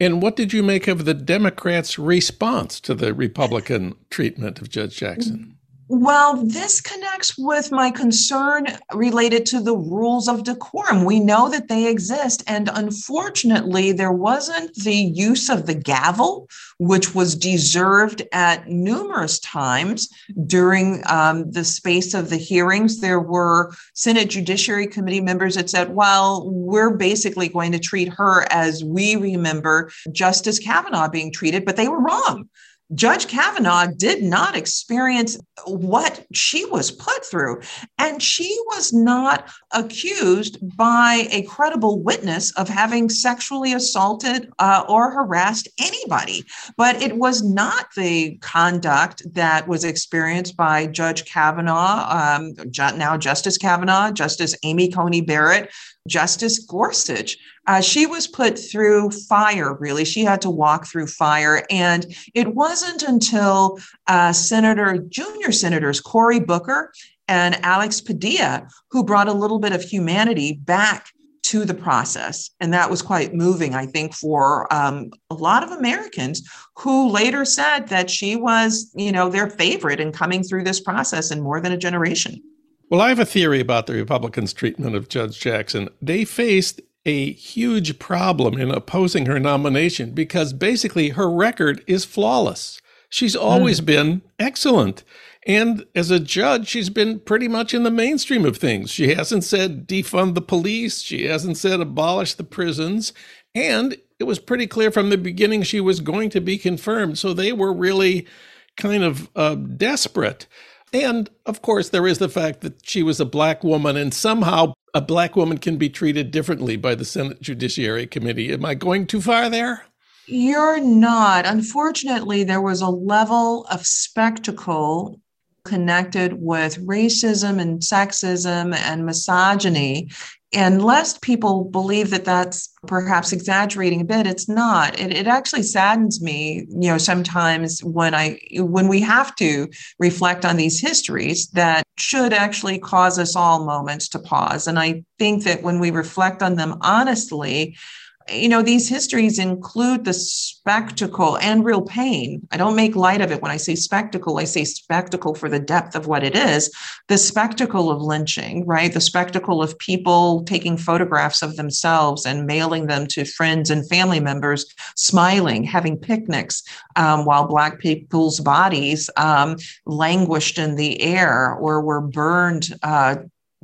[0.00, 4.96] And what did you make of the Democrats' response to the Republican treatment of Judge
[4.96, 5.57] Jackson?
[5.90, 11.06] Well, this connects with my concern related to the rules of decorum.
[11.06, 12.44] We know that they exist.
[12.46, 20.10] And unfortunately, there wasn't the use of the gavel, which was deserved at numerous times
[20.46, 23.00] during um, the space of the hearings.
[23.00, 28.46] There were Senate Judiciary Committee members that said, well, we're basically going to treat her
[28.52, 32.50] as we remember Justice Kavanaugh being treated, but they were wrong.
[32.94, 37.60] Judge Kavanaugh did not experience what she was put through.
[37.98, 45.10] And she was not accused by a credible witness of having sexually assaulted uh, or
[45.10, 46.44] harassed anybody.
[46.76, 52.54] But it was not the conduct that was experienced by Judge Kavanaugh, um,
[52.96, 55.70] now Justice Kavanaugh, Justice Amy Coney Barrett,
[56.06, 57.36] Justice Gorsuch.
[57.66, 60.04] Uh, she was put through fire, really.
[60.04, 61.64] She had to walk through fire.
[61.70, 66.92] And it wasn't until uh, Senator, junior senators, Cory Booker
[67.28, 71.10] and Alex Padilla, who brought a little bit of humanity back
[71.42, 72.50] to the process.
[72.60, 77.44] And that was quite moving, I think, for um, a lot of Americans who later
[77.46, 81.60] said that she was, you know, their favorite in coming through this process in more
[81.60, 82.42] than a generation.
[82.90, 85.90] Well, I have a theory about the Republicans' treatment of Judge Jackson.
[86.00, 92.80] They faced a huge problem in opposing her nomination because basically her record is flawless.
[93.10, 93.86] She's always mm.
[93.86, 95.04] been excellent.
[95.46, 98.90] And as a judge, she's been pretty much in the mainstream of things.
[98.90, 103.12] She hasn't said defund the police, she hasn't said abolish the prisons.
[103.54, 107.18] And it was pretty clear from the beginning she was going to be confirmed.
[107.18, 108.26] So they were really
[108.76, 110.46] kind of uh, desperate.
[110.92, 114.72] And of course, there is the fact that she was a black woman, and somehow
[114.94, 118.52] a black woman can be treated differently by the Senate Judiciary Committee.
[118.52, 119.84] Am I going too far there?
[120.26, 121.46] You're not.
[121.46, 125.20] Unfortunately, there was a level of spectacle
[125.64, 130.10] connected with racism and sexism and misogyny
[130.52, 134.98] and lest people believe that that's perhaps exaggerating a bit it's not.
[134.98, 140.44] It, it actually saddens me you know sometimes when i when we have to reflect
[140.44, 144.66] on these histories that should actually cause us all moments to pause.
[144.66, 147.76] And i think that when we reflect on them honestly
[148.30, 152.46] you know, these histories include the spectacle and real pain.
[152.50, 155.58] I don't make light of it when I say spectacle, I say spectacle for the
[155.58, 156.70] depth of what it is.
[157.08, 158.92] The spectacle of lynching, right?
[158.92, 164.20] The spectacle of people taking photographs of themselves and mailing them to friends and family
[164.20, 166.62] members, smiling, having picnics,
[166.96, 172.74] um, while Black people's bodies um, languished in the air or were burned.
[172.82, 173.16] Uh,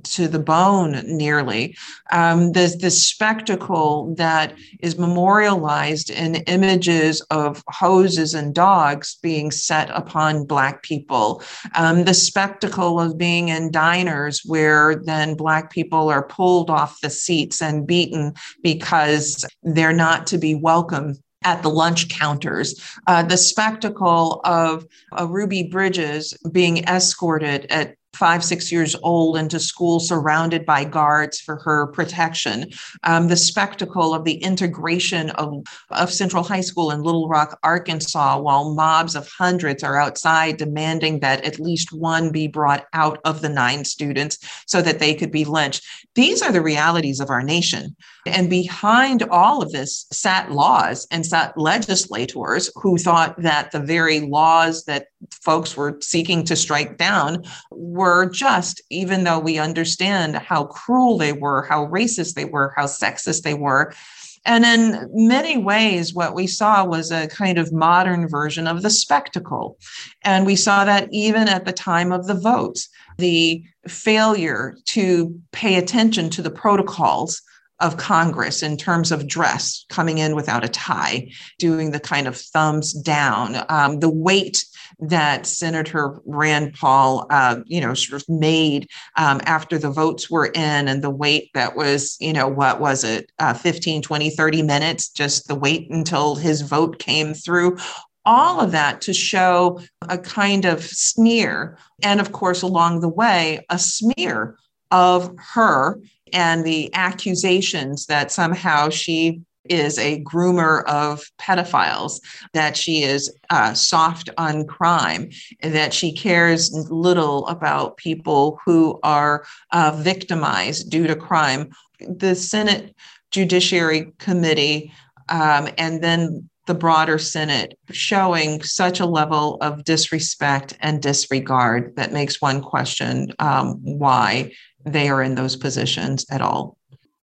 [0.05, 1.77] to the bone nearly.
[2.13, 10.47] Um, this spectacle that is memorialized in images of hoses and dogs being set upon
[10.47, 11.43] Black people.
[11.75, 17.11] Um, the spectacle of being in diners where then Black people are pulled off the
[17.11, 21.15] seats and beaten because they're not to be welcome
[21.45, 24.87] at the lunch counters, uh, the spectacle of
[25.19, 31.41] uh, Ruby Bridges being escorted at five, six years old into school surrounded by guards
[31.41, 32.71] for her protection.
[33.03, 38.39] Um, the spectacle of the integration of, of Central High School in Little Rock, Arkansas,
[38.41, 43.41] while mobs of hundreds are outside demanding that at least one be brought out of
[43.41, 45.85] the nine students so that they could be lynched.
[46.15, 47.97] These are the realities of our nation.
[48.27, 54.21] And behind all of this sat laws and sat legislators who thought that the very
[54.21, 55.09] laws that
[55.43, 61.33] folks were seeking to strike down were just, even though we understand how cruel they
[61.33, 63.93] were, how racist they were, how sexist they were.
[64.47, 68.91] And in many ways, what we saw was a kind of modern version of the
[68.91, 69.79] spectacle.
[70.23, 75.77] And we saw that even at the time of the votes, the failure to pay
[75.77, 77.41] attention to the protocols
[77.81, 82.37] of Congress in terms of dress, coming in without a tie, doing the kind of
[82.37, 84.65] thumbs down, um, the weight
[85.01, 90.47] that Senator Rand Paul, uh, you know, sort of made um, after the votes were
[90.47, 94.63] in and the wait that was, you know, what was it, uh, 15, 20, 30
[94.63, 97.77] minutes, just the wait until his vote came through
[98.25, 101.77] all of that to show a kind of sneer.
[102.03, 104.57] And of course, along the way, a smear
[104.91, 106.01] of her
[106.35, 112.21] and the accusations that somehow she is a groomer of pedophiles,
[112.53, 115.31] that she is uh, soft on crime,
[115.63, 121.71] that she cares little about people who are uh, victimized due to crime.
[122.01, 122.95] The Senate
[123.31, 124.93] Judiciary Committee
[125.31, 132.13] um, and then the broader Senate showing such a level of disrespect and disregard that
[132.13, 134.51] makes one question um, why
[134.85, 136.77] they are in those positions at all.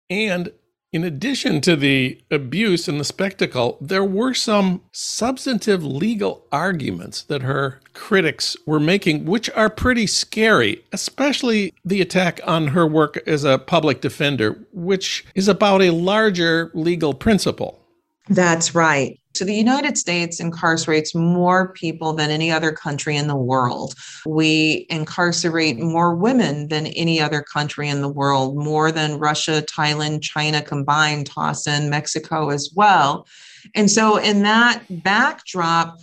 [0.09, 0.53] And
[0.93, 7.43] in addition to the abuse and the spectacle, there were some substantive legal arguments that
[7.43, 13.45] her critics were making, which are pretty scary, especially the attack on her work as
[13.45, 17.80] a public defender, which is about a larger legal principle.
[18.31, 19.21] That's right.
[19.35, 23.95] So the United States incarcerates more people than any other country in the world.
[24.25, 30.23] We incarcerate more women than any other country in the world, more than Russia, Thailand,
[30.23, 33.27] China combined, toss in Mexico as well.
[33.75, 35.99] And so, in that backdrop,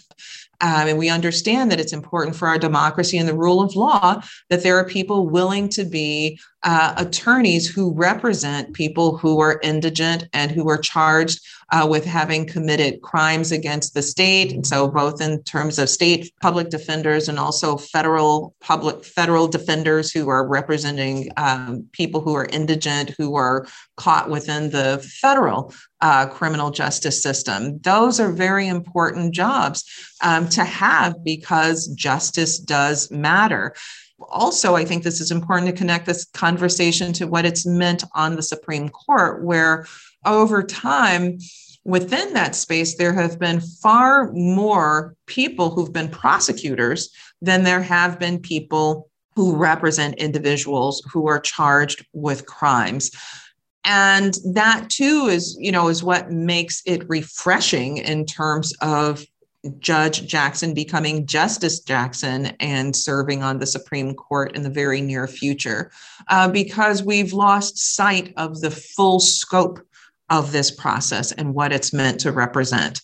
[0.59, 4.21] um, and we understand that it's important for our democracy and the rule of law
[4.49, 10.27] that there are people willing to be uh, attorneys who represent people who are indigent
[10.33, 11.39] and who are charged
[11.71, 14.51] uh, with having committed crimes against the state.
[14.51, 20.11] And so, both in terms of state public defenders and also federal public federal defenders
[20.11, 26.25] who are representing um, people who are indigent, who are caught within the federal uh,
[26.27, 27.79] criminal justice system.
[27.79, 29.85] Those are very important jobs
[30.21, 33.73] um, to have because justice does matter
[34.19, 38.35] also, I think this is important to connect this conversation to what it's meant on
[38.35, 39.85] the Supreme Court, where
[40.25, 41.37] over time,
[41.85, 47.09] within that space, there have been far more people who've been prosecutors
[47.41, 53.11] than there have been people who represent individuals who are charged with crimes.
[53.85, 59.23] And that too is you know is what makes it refreshing in terms of
[59.79, 65.27] judge jackson becoming justice jackson and serving on the supreme court in the very near
[65.27, 65.91] future
[66.29, 69.79] uh, because we've lost sight of the full scope
[70.29, 73.01] of this process and what it's meant to represent.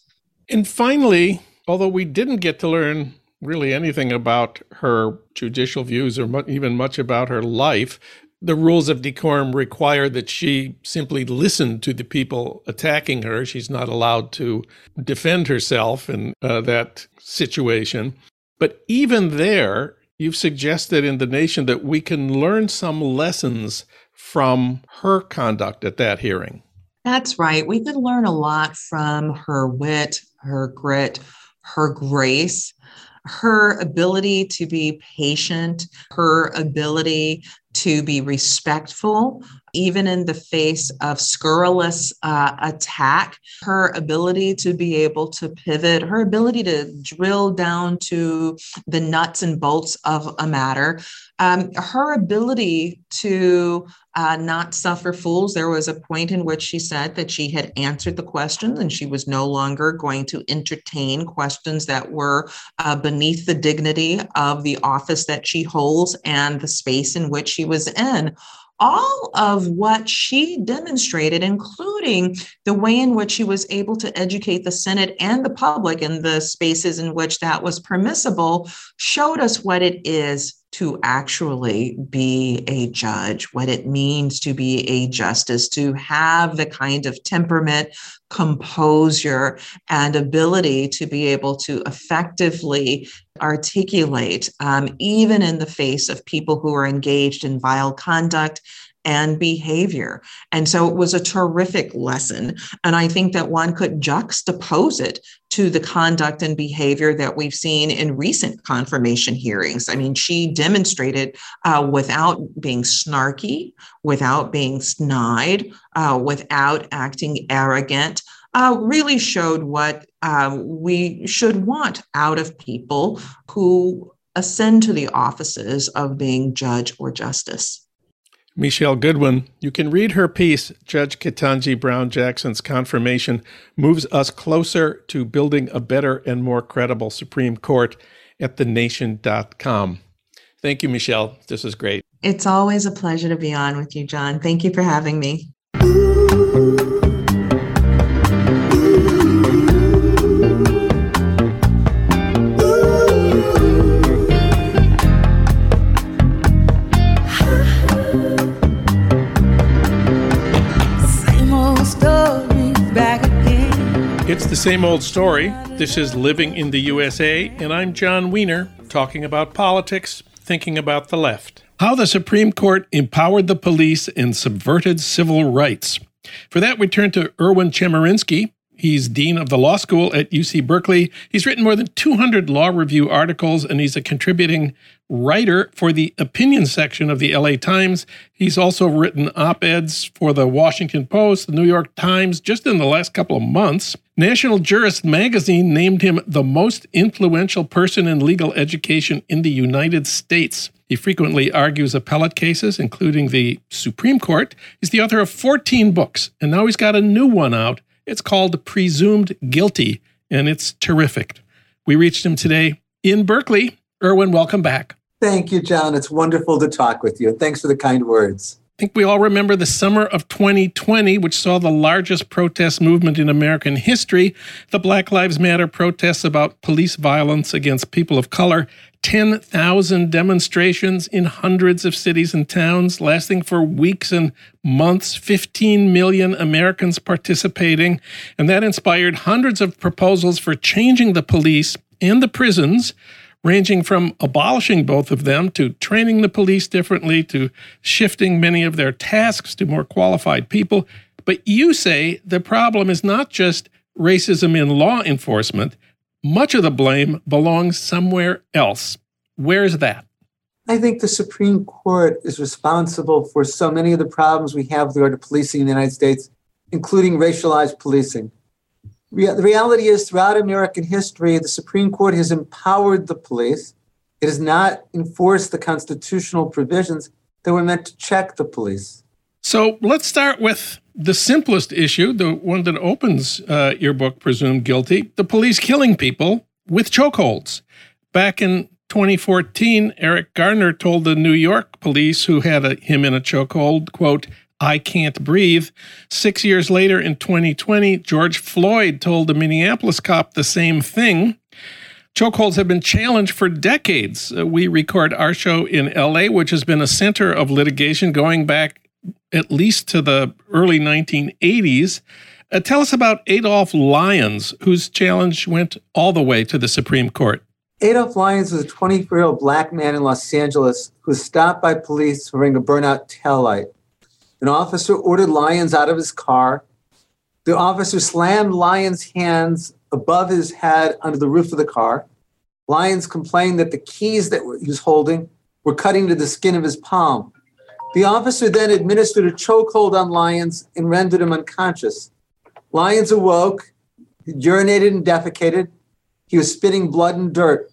[0.50, 6.50] And finally, although we didn't get to learn really anything about her judicial views or
[6.50, 8.00] even much about her life,
[8.44, 13.46] the rules of decorum require that she simply listen to the people attacking her.
[13.46, 14.64] She's not allowed to
[15.02, 18.16] defend herself in uh, that situation.
[18.60, 24.82] But even there, you've suggested in The Nation that we can learn some lessons from
[25.02, 26.64] her conduct at that hearing.
[27.06, 27.66] That's right.
[27.66, 31.20] We could learn a lot from her wit, her grit,
[31.62, 32.74] her grace,
[33.26, 37.44] her ability to be patient, her ability
[37.74, 39.44] to be respectful,
[39.74, 46.04] even in the face of scurrilous uh, attack, her ability to be able to pivot,
[46.04, 48.58] her ability to drill down to
[48.88, 51.00] the nuts and bolts of a matter,
[51.40, 55.54] um, her ability to uh, not suffer fools.
[55.54, 58.94] There was a point in which she said that she had answered the questions and
[58.94, 64.64] she was no longer going to entertain questions that were uh, beneath the dignity of
[64.64, 68.36] the office that she holds and the space in which she was in
[68.84, 74.66] all of what she demonstrated, including the way in which she was able to educate
[74.66, 79.64] the Senate and the public in the spaces in which that was permissible, showed us
[79.64, 85.70] what it is to actually be a judge, what it means to be a justice,
[85.70, 87.90] to have the kind of temperament,
[88.34, 89.58] composure,
[89.90, 93.08] and ability to be able to effectively
[93.42, 98.60] articulate, um, even in the face of people who are engaged in vile conduct
[99.06, 100.22] and behavior.
[100.52, 102.56] And so it was a terrific lesson.
[102.84, 105.20] And I think that one could juxtapose it
[105.52, 109.88] to the conduct and behavior that we've seen in recent confirmation hearings.
[109.88, 118.24] I mean, she demonstrated uh, without being snarky, without being snide, uh, without acting arrogant.
[118.56, 125.08] Uh, really showed what uh, we should want out of people who ascend to the
[125.10, 127.83] offices of being judge or justice.
[128.56, 129.48] Michele Goodwin.
[129.60, 133.44] You can read her piece, Judge Ketanji Brown Jackson's Confirmation
[133.76, 137.96] Moves Us Closer to Building a Better and More Credible Supreme Court
[138.40, 140.00] at thenation.com.
[140.62, 141.38] Thank you, Michele.
[141.48, 142.06] This is great.
[142.22, 144.40] It's always a pleasure to be on with you, Jon.
[144.40, 145.54] Thank you for having me.
[164.54, 165.50] The same old story.
[165.80, 171.10] This is Living in the USA, and I'm Jon Wiener, talking about politics, thinking about
[171.10, 171.64] the left.
[171.80, 176.00] How the Supreme Court empowered the police and subverted civil rights.
[176.52, 178.54] For that, we turn to Erwin Chemerinsky.
[178.76, 181.12] He's dean of the law school at UC Berkeley.
[181.30, 184.74] He's written more than 200 law review articles, and he's a contributing
[185.10, 188.08] writer for the opinion section of the LA Times.
[188.32, 192.78] He's also written op eds for the Washington Post, the New York Times, just in
[192.78, 193.96] the last couple of months.
[194.18, 200.08] National Jurist magazine named him the most influential person in legal education in the United
[200.08, 200.72] States.
[200.88, 204.56] He frequently argues appellate cases, including the Supreme Court.
[204.80, 207.82] He's the author of 14 books, and now he's got a new one out.
[208.06, 211.40] It's called Presumed Guilty, and it's terrific.
[211.88, 213.78] We reached him today in Berkeley.
[214.04, 214.98] Erwin, welcome back.
[215.22, 215.96] Thank you, Jon.
[215.96, 217.38] It's wonderful to talk with you.
[217.38, 218.60] Thanks for the kind words.
[218.78, 223.18] I think we all remember the summer of 2020, which saw the largest protest movement
[223.18, 224.36] in American history
[224.72, 228.68] the Black Lives Matter protests about police violence against people of color.
[229.04, 234.32] 10,000 demonstrations in hundreds of cities and towns, lasting for weeks and
[234.64, 238.02] months, 15 million Americans participating.
[238.38, 242.94] And that inspired hundreds of proposals for changing the police and the prisons
[243.44, 247.50] ranging from abolishing both of them to training the police differently to
[247.82, 250.88] shifting many of their tasks to more qualified people.
[251.26, 255.76] But you say the problem is not just racism in law enforcement,
[256.24, 258.98] much of the blame belongs somewhere else.
[259.36, 260.06] Where's that?
[260.68, 264.88] I think the Supreme Court is responsible for so many of the problems we have
[264.88, 266.30] with regard to policing in the United States,
[266.72, 268.32] including racialized policing
[269.14, 273.76] the reality is, throughout American history, the Supreme Court has empowered the police.
[274.22, 277.12] It has not enforced the constitutional provisions
[277.44, 279.04] that were meant to check the police.
[279.42, 284.64] So let's start with the simplest issue, the one that opens uh, your book, Presumed
[284.64, 287.62] Guilty the police killing people with chokeholds.
[288.12, 293.14] Back in 2014, Eric Garner told the New York police who had a, him in
[293.14, 294.28] a chokehold, quote,
[294.60, 295.70] I Can't Breathe.
[296.10, 301.38] Six years later, in 2020, George Floyd told a Minneapolis cop the same thing.
[302.16, 304.32] Chokeholds have been challenged for decades.
[304.32, 308.46] Uh, we record our show in LA, which has been a center of litigation going
[308.46, 308.83] back
[309.34, 312.02] at least to the early 1980s.
[312.52, 317.10] Uh, tell us about Adolph Lyons, whose challenge went all the way to the Supreme
[317.10, 317.44] Court.
[317.82, 321.62] Adolph Lyons was a 24 year old black man in Los Angeles who was stopped
[321.62, 323.66] by police wearing a burnout taillight.
[324.40, 326.64] An officer ordered Lyons out of his car,
[327.46, 332.06] The officer slammed Lyons' hands above his head under the roof of the car.
[332.68, 335.30] Lyons complained that the keys that he was holding
[335.64, 337.34] were cutting to the skin of his palm.
[337.94, 342.12] The officer then administered a chokehold on Lyons and rendered him unconscious.
[342.72, 343.72] Lyons awoke,
[344.28, 345.68] urinated and defecated.
[346.28, 347.70] He was spitting blood and dirt.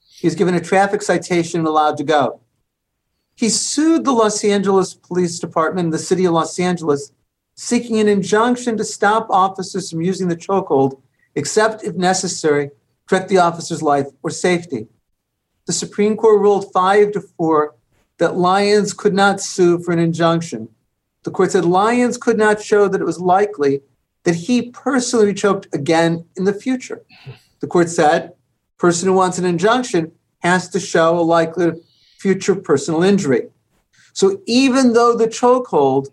[0.00, 2.40] He was given a traffic citation and allowed to go.
[3.36, 7.12] He sued the Los Angeles Police Department and the city of Los Angeles,
[7.54, 11.00] seeking an injunction to stop officers from using the chokehold,
[11.36, 12.74] except if necessary, to
[13.06, 14.88] protect the officer's life or safety.
[15.66, 17.76] The Supreme Court ruled five to four
[18.20, 20.68] that Lyons could not sue for an injunction.
[21.24, 23.80] The court said Lyons could not show that it was likely
[24.24, 27.02] that he personally choked again in the future.
[27.60, 28.34] The court said,
[28.76, 31.80] person who wants an injunction has to show a of
[32.18, 33.48] future personal injury.
[34.12, 36.08] So even though the chokehold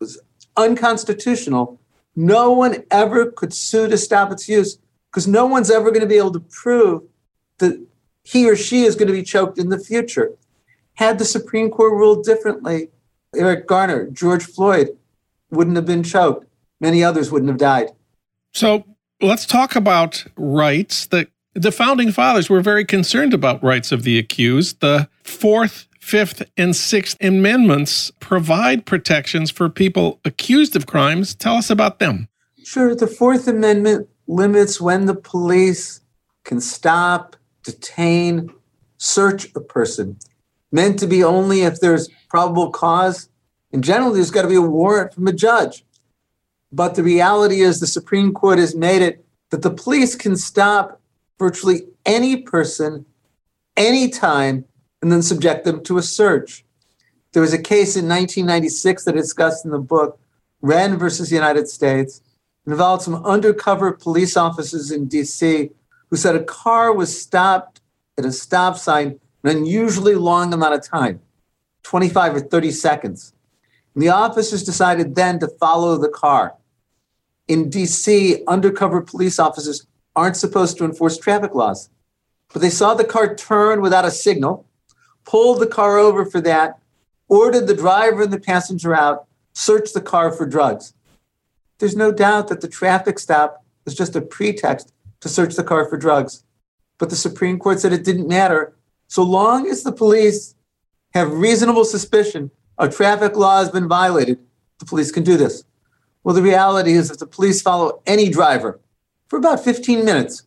[0.00, 0.20] was
[0.56, 1.80] unconstitutional,
[2.16, 4.78] no one ever could sue to stop its use
[5.10, 7.02] because no one's ever going to be able to prove
[7.58, 7.86] that
[8.24, 10.32] he or she is going to be choked in the future.
[10.94, 12.90] Had the Supreme Court ruled differently,
[13.34, 14.96] Eric Garner, George Floyd
[15.50, 16.46] wouldn't have been choked.
[16.80, 17.90] Many others wouldn't have died.
[18.52, 18.84] So
[19.20, 21.06] let's talk about rights.
[21.06, 24.80] The, the founding fathers were very concerned about rights of the accused.
[24.80, 31.34] The Fourth, Fifth, and Sixth Amendments provide protections for people accused of crimes.
[31.34, 32.28] Tell us about them.
[32.64, 32.94] Sure.
[32.94, 36.00] The Fourth Amendment limits when the police
[36.44, 38.52] can stop, detain,
[38.98, 40.18] search a person
[40.72, 43.28] meant to be only if there's probable cause.
[43.72, 45.84] And generally, there's got to be a warrant from a judge.
[46.72, 51.00] But the reality is, the Supreme Court has made it that the police can stop
[51.38, 53.04] virtually any person,
[53.76, 54.64] anytime,
[55.02, 56.64] and then subject them to a search.
[57.32, 60.18] There was a case in 1996 that I discussed in the book,
[60.62, 62.20] Whren versus the United States.
[62.66, 65.72] Involved some undercover police officers in DC
[66.08, 67.80] who said a car was stopped
[68.16, 71.20] at a stop sign an unusually long amount of time
[71.82, 73.32] 25 or 30 seconds.
[73.94, 76.54] And the officers decided then to follow the car.
[77.48, 81.90] In DC, undercover police officers aren't supposed to enforce traffic laws.
[82.52, 84.66] But they saw the car turn without a signal,
[85.24, 86.78] pulled the car over for that,
[87.28, 90.94] ordered the driver and the passenger out, searched the car for drugs.
[91.78, 95.88] There's no doubt that the traffic stop was just a pretext to search the car
[95.88, 96.44] for drugs.
[96.98, 98.74] But the Supreme Court said it didn't matter
[99.12, 100.54] so long as the police
[101.12, 104.38] have reasonable suspicion a traffic law has been violated,
[104.78, 105.64] the police can do this.
[106.24, 108.80] Well, the reality is if the police follow any driver
[109.28, 110.44] for about 15 minutes,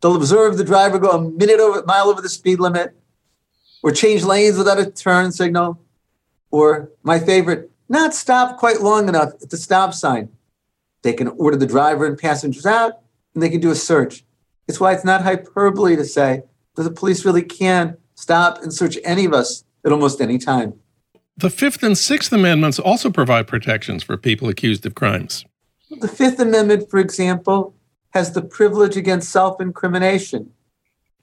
[0.00, 2.96] they'll observe the driver go a minute over mile over the speed limit,
[3.82, 5.78] or change lanes without a turn signal,
[6.50, 10.30] or my favorite, not stop quite long enough at the stop sign.
[11.02, 12.94] They can order the driver and passengers out,
[13.34, 14.24] and they can do a search.
[14.66, 16.44] It's why it's not hyperbole to say
[16.76, 20.74] that the police really can stop and search any of us at almost any time.
[21.36, 25.44] The Fifth and Sixth Amendments also provide protections for people accused of crimes.
[25.90, 27.74] The Fifth Amendment, for example,
[28.10, 30.50] has the privilege against self incrimination.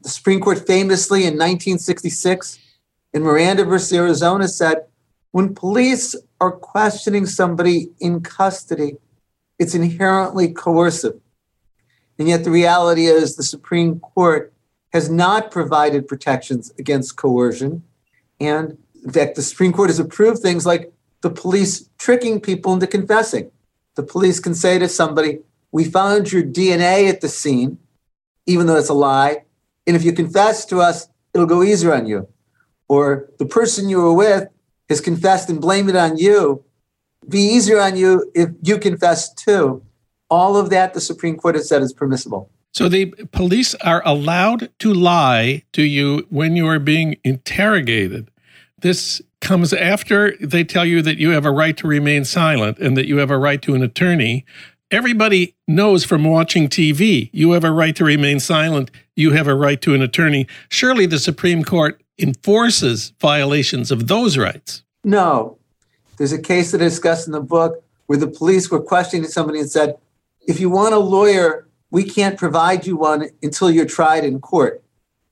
[0.01, 2.59] The Supreme Court famously in 1966
[3.13, 4.85] in Miranda versus Arizona said
[5.31, 8.97] when police are questioning somebody in custody,
[9.57, 11.19] it's inherently coercive.
[12.19, 14.53] And yet the reality is the Supreme Court
[14.93, 17.83] has not provided protections against coercion.
[18.39, 22.87] And in fact, the Supreme Court has approved things like the police tricking people into
[22.87, 23.51] confessing.
[23.95, 25.39] The police can say to somebody,
[25.71, 27.79] We found your DNA at the scene,
[28.45, 29.43] even though it's a lie.
[29.87, 32.27] And if you confess to us, it'll go easier on you.
[32.87, 34.47] Or the person you were with
[34.89, 36.63] has confessed and blamed it on you.
[37.27, 39.83] Be easier on you if you confess too.
[40.29, 42.49] All of that, the Supreme Court has said is permissible.
[42.74, 48.32] So the police are allowed to lie to you when you are being interrogated.
[48.80, 52.97] This comes after they tell you that you have a right to remain silent and
[52.97, 54.43] that you have a right to an attorney.
[54.89, 59.55] Everybody knows from watching TV, you have a right to remain silent, you have a
[59.55, 60.47] right to an attorney.
[60.69, 64.84] Surely the Supreme Court enforces violations of those rights.
[65.03, 65.57] No.
[66.17, 69.59] There's a case that I discussed in the book where the police were questioning somebody
[69.59, 69.97] and said,
[70.47, 74.83] if you want a lawyer, we can't provide you one until you're tried in court.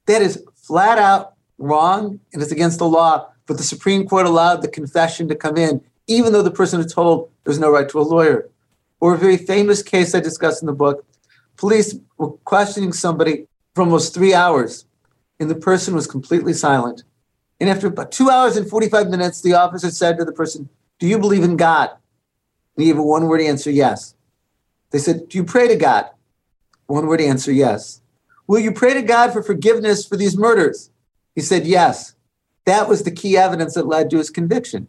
[0.06, 3.30] That is flat out wrong and it's against the law.
[3.48, 6.94] But the Supreme Court allowed the confession to come in, even though the person was
[6.94, 8.48] told there's no right to a lawyer.
[9.00, 11.04] Or a very famous case I discussed in the book
[11.58, 14.86] police were questioning somebody for almost three hours,
[15.40, 17.04] and the person was completely silent.
[17.60, 21.08] And after about two hours and 45 minutes, the officer said to the person, Do
[21.08, 21.90] you believe in God?
[22.76, 24.16] And he gave a one word answer, yes.
[24.92, 26.10] They said, Do you pray to God?
[26.92, 28.02] One word answer, yes.
[28.48, 30.90] Will you pray to God for forgiveness for these murders?
[31.36, 32.16] He said, Yes.
[32.66, 34.88] That was the key evidence that led to his conviction.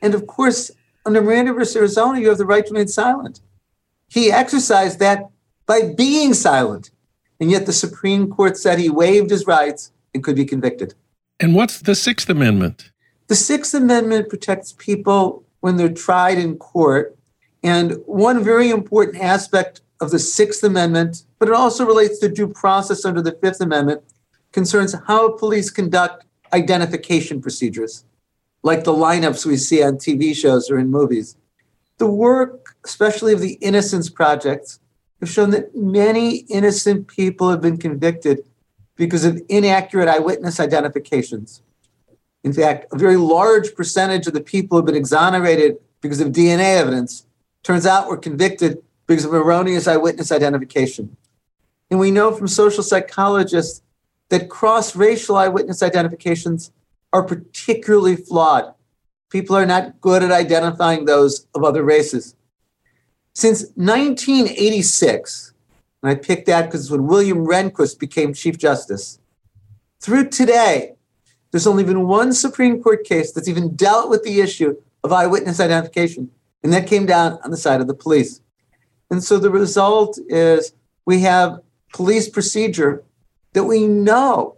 [0.00, 0.70] And of course,
[1.04, 3.40] under Miranda versus Arizona, you have the right to remain silent.
[4.08, 5.28] He exercised that
[5.66, 6.90] by being silent.
[7.40, 10.94] And yet the Supreme Court said he waived his rights and could be convicted.
[11.40, 12.92] And what's the Sixth Amendment?
[13.26, 17.18] The Sixth Amendment protects people when they're tried in court.
[17.62, 22.48] And one very important aspect of the Sixth Amendment, but it also relates to due
[22.48, 24.02] process under the Fifth Amendment,
[24.52, 28.04] concerns how police conduct identification procedures,
[28.62, 31.36] like the lineups we see on TV shows or in movies.
[31.98, 34.78] The work, especially of the Innocence Project,
[35.20, 38.40] have shown that many innocent people have been convicted
[38.96, 41.62] because of inaccurate eyewitness identifications.
[42.44, 46.28] In fact, a very large percentage of the people who have been exonerated because of
[46.28, 47.26] DNA evidence
[47.62, 51.16] turns out were convicted because of erroneous eyewitness identification.
[51.90, 53.82] And we know from social psychologists
[54.28, 56.72] that cross racial eyewitness identifications
[57.12, 58.74] are particularly flawed.
[59.30, 62.34] People are not good at identifying those of other races.
[63.34, 65.52] Since 1986,
[66.02, 69.18] and I picked that because when William Rehnquist became Chief Justice,
[70.00, 70.94] through today,
[71.50, 75.60] there's only been one Supreme Court case that's even dealt with the issue of eyewitness
[75.60, 76.30] identification,
[76.62, 78.40] and that came down on the side of the police.
[79.10, 80.72] And so the result is
[81.04, 81.60] we have
[81.92, 83.04] police procedure
[83.52, 84.56] that we know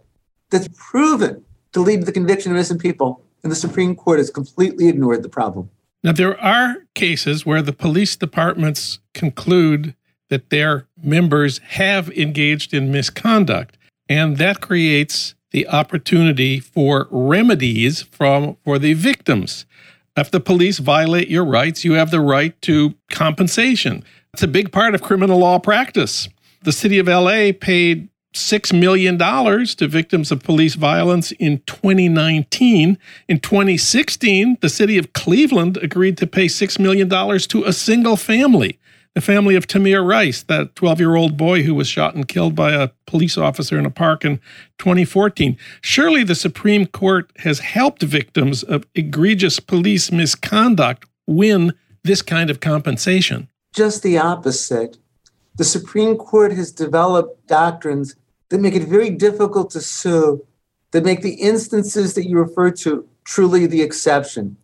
[0.49, 4.29] that's proven to lead to the conviction of innocent people, and the Supreme Court has
[4.29, 5.69] completely ignored the problem.
[6.03, 9.95] Now, there are cases where the police departments conclude
[10.29, 13.77] that their members have engaged in misconduct,
[14.07, 19.65] and that creates the opportunity for remedies from for the victims.
[20.15, 24.03] If the police violate your rights, you have the right to compensation.
[24.33, 26.29] It's a big part of criminal law practice.
[26.63, 32.97] The city of LA paid $6 million to victims of police violence in 2019.
[33.27, 38.79] In 2016, the city of Cleveland agreed to pay $6 million to a single family,
[39.15, 42.55] the family of Tamir Rice, that 12 year old boy who was shot and killed
[42.55, 44.37] by a police officer in a park in
[44.77, 45.57] 2014.
[45.81, 51.73] Surely the Supreme Court has helped victims of egregious police misconduct win
[52.03, 53.48] this kind of compensation.
[53.73, 54.97] Just the opposite
[55.55, 58.15] the Supreme Court has developed doctrines
[58.47, 60.45] that make it very difficult to sue,
[60.91, 64.55] that make the instances that you refer to truly the exception.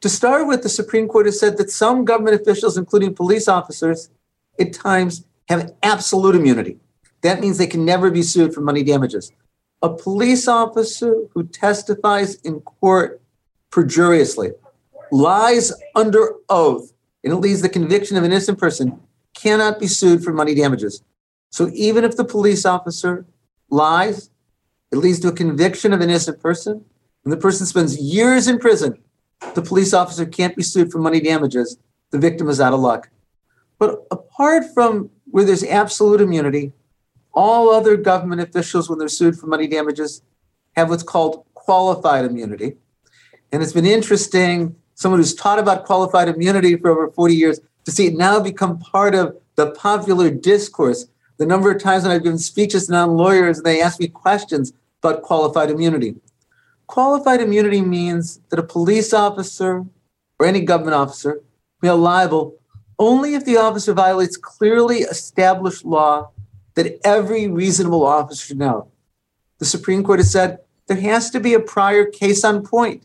[0.00, 4.10] To start with, the Supreme Court has said that some government officials, including police officers,
[4.58, 6.78] at times have absolute immunity.
[7.22, 9.30] That means they can never be sued for money damages.
[9.82, 13.20] A police officer who testifies in court
[13.70, 14.50] perjuriously,
[15.12, 16.92] lies under oath,
[17.24, 19.00] and it leads to the conviction of an innocent person
[19.34, 21.02] cannot be sued for money damages.
[21.50, 23.26] So even if the police officer
[23.70, 24.30] lies,
[24.92, 26.84] it leads to a conviction of an innocent person,
[27.24, 28.98] and the person spends years in prison.
[29.54, 31.78] The police officer can't be sued for money damages.
[32.10, 33.10] The victim is out of luck.
[33.78, 36.72] But apart from where there's absolute immunity,
[37.32, 40.22] all other government officials, when they're sued for money damages,
[40.76, 42.76] have what's called qualified immunity.
[43.52, 47.90] And it's been interesting, someone who's taught about qualified immunity for over 40 years, to
[47.90, 51.06] see it now become part of the popular discourse.
[51.38, 54.08] The number of times when I've given speeches to non lawyers and they ask me
[54.08, 56.16] questions about qualified immunity.
[56.86, 59.86] Qualified immunity means that a police officer
[60.38, 61.40] or any government officer
[61.80, 62.56] may be liable
[62.98, 66.30] only if the officer violates clearly established law
[66.74, 68.88] that every reasonable officer should know.
[69.60, 73.02] The Supreme Court has said there has to be a prior case on point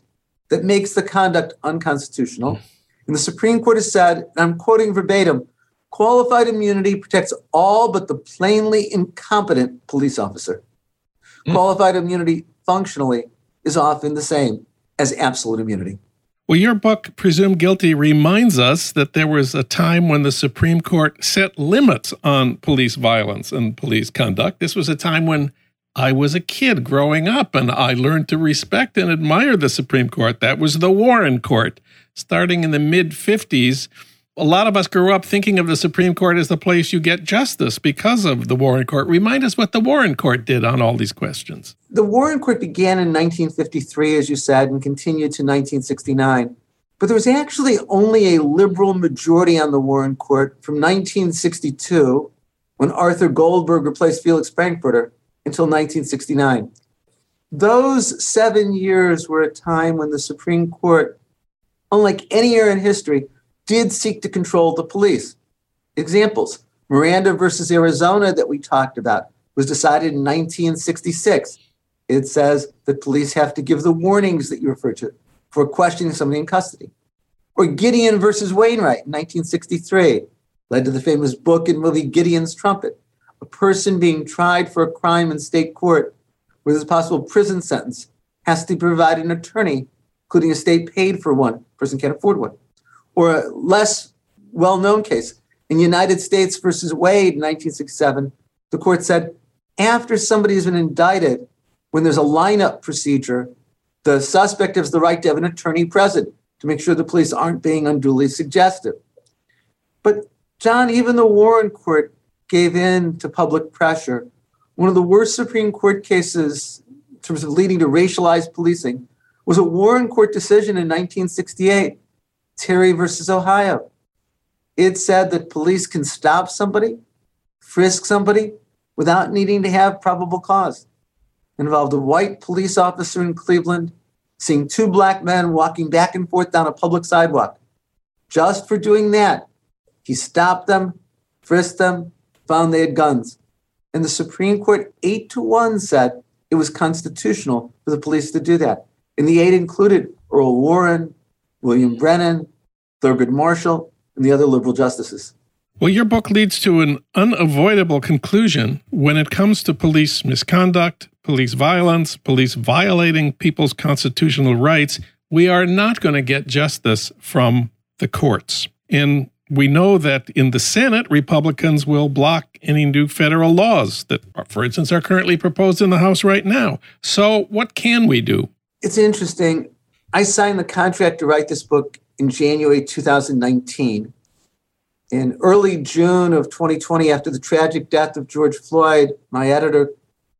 [0.48, 2.58] that makes the conduct unconstitutional.
[3.06, 5.46] And the Supreme Court has said, and I'm quoting verbatim,
[5.90, 10.62] qualified immunity protects all but the plainly incompetent police officer.
[11.46, 11.52] Mm.
[11.52, 13.24] Qualified immunity functionally
[13.64, 14.66] is often the same
[14.98, 15.98] as absolute immunity.
[16.48, 20.80] Well, your book, Presumed Guilty, reminds us that there was a time when the Supreme
[20.80, 24.60] Court set limits on police violence and police conduct.
[24.60, 25.52] This was a time when
[25.96, 30.10] I was a kid growing up and I learned to respect and admire the Supreme
[30.10, 30.40] Court.
[30.40, 31.80] That was the Warren Court
[32.16, 33.88] starting in the mid 50s,
[34.38, 37.00] a lot of us grew up thinking of the Supreme Court as the place you
[37.00, 39.06] get justice because of the Warren Court.
[39.06, 41.74] Remind us what the Warren Court did on all these questions.
[41.88, 46.54] The Warren Court began in 1953, as you said, and continued to 1969.
[46.98, 52.30] But there was actually only a liberal majority on the Warren Court from 1962,
[52.76, 55.14] when Arthur Goldberg replaced Felix Frankfurter,
[55.46, 56.70] until 1969.
[57.52, 61.18] Those seven years were a time when the Supreme Court
[61.92, 63.26] unlike any era in history,
[63.66, 65.36] did seek to control the police.
[65.96, 69.26] Examples Miranda versus Arizona, that we talked about,
[69.56, 71.58] was decided in 1966.
[72.08, 75.12] It says that police have to give the warnings that you refer to
[75.50, 76.90] for questioning somebody in custody.
[77.56, 80.22] Or Gideon versus Wainwright in 1963
[80.70, 83.00] led to the famous book and movie Gideon's Trumpet.
[83.40, 86.16] A person being tried for a crime in state court
[86.72, 88.08] there's a possible prison sentence
[88.44, 89.86] has to provide an attorney,
[90.26, 91.64] including a state paid for one.
[91.78, 92.52] Person can't afford one.
[93.14, 94.12] Or a less
[94.52, 98.32] well-known case in United States versus Wade in 1967,
[98.70, 99.34] the court said
[99.78, 101.46] after somebody has been indicted,
[101.90, 103.48] when there's a lineup procedure,
[104.04, 107.32] the suspect has the right to have an attorney present to make sure the police
[107.32, 108.94] aren't being unduly suggestive.
[110.02, 112.15] But Jon, even the Warren Court
[112.48, 114.28] gave in to public pressure.
[114.74, 119.08] One of the worst Supreme Court cases in terms of leading to racialized policing
[119.44, 121.98] was a Warren Court decision in 1968,
[122.56, 123.90] Terry versus Ohio.
[124.76, 126.98] It said that police can stop somebody,
[127.60, 128.52] frisk somebody,
[128.96, 130.86] without needing to have probable cause.
[131.58, 133.92] It involved a white police officer in Cleveland
[134.38, 137.58] seeing two black men walking back and forth down a public sidewalk.
[138.28, 139.48] Just for doing that,
[140.02, 140.98] he stopped them,
[141.40, 142.12] frisked them,
[142.46, 143.38] found they had guns.
[143.94, 148.40] And the Supreme Court, eight to one, said it was constitutional for the police to
[148.40, 148.86] do that.
[149.16, 151.14] And the eight included Earl Warren,
[151.62, 152.46] William Brennan,
[153.00, 155.34] Thurgood Marshall, and the other liberal justices.
[155.78, 161.52] Well, your book leads to an unavoidable conclusion when it comes to police misconduct, police
[161.52, 165.00] violence, police violating people's constitutional rights.
[165.28, 168.68] We are not going to get justice from the courts.
[168.88, 174.22] And we know that in the Senate, Republicans will block any new federal laws that,
[174.48, 176.80] for instance, are currently proposed in the House right now.
[177.02, 178.48] So, what can we do?
[178.82, 179.70] It's interesting.
[180.12, 184.12] I signed the contract to write this book in January 2019.
[185.12, 189.90] In early June of 2020, after the tragic death of George Floyd, my editor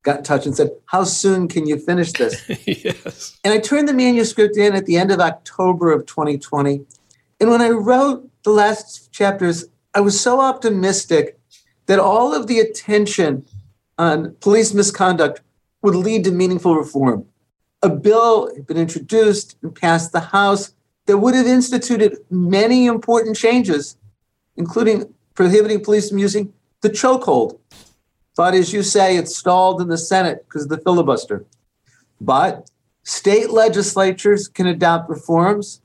[0.02, 2.42] got in touch and said, How soon can you finish this?
[2.66, 3.38] yes.
[3.44, 6.84] And I turned the manuscript in at the end of October of 2020.
[7.38, 11.36] And when I wrote the last chapters, I was so optimistic
[11.86, 13.44] that all of the attention
[13.98, 15.40] on police misconduct
[15.82, 17.26] would lead to meaningful reform.
[17.82, 20.72] A bill had been introduced and passed the House
[21.06, 23.96] that would have instituted many important changes,
[24.56, 27.58] including prohibiting police from using the chokehold.
[28.36, 31.44] But as you say, it stalled in the Senate because of the filibuster.
[32.20, 32.70] But
[33.02, 35.80] state legislatures can adopt reforms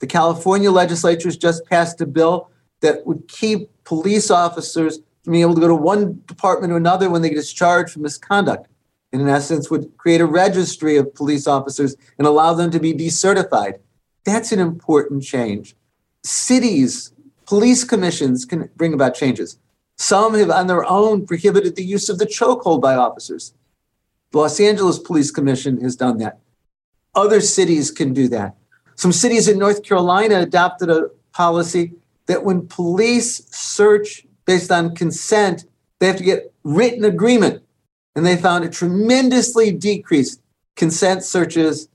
[0.00, 5.42] the California legislature has just passed a bill that would keep police officers from being
[5.42, 8.68] able to go to one department or another when they get discharged for misconduct.
[9.12, 12.92] And in essence, would create a registry of police officers and allow them to be
[12.92, 13.78] decertified.
[14.24, 15.74] That's an important change.
[16.22, 17.12] Cities,
[17.46, 19.58] police commissions can bring about changes.
[19.96, 23.54] Some have on their own prohibited the use of the chokehold by officers.
[24.30, 26.38] The Los Angeles Police Commission has done that.
[27.14, 28.57] Other cities can do that.
[28.98, 31.92] Some cities in North Carolina adopted a policy
[32.26, 35.66] that when police search based on consent,
[36.00, 37.62] they have to get written agreement.
[38.16, 40.42] And they found it tremendously decreased
[40.74, 41.88] consent searches.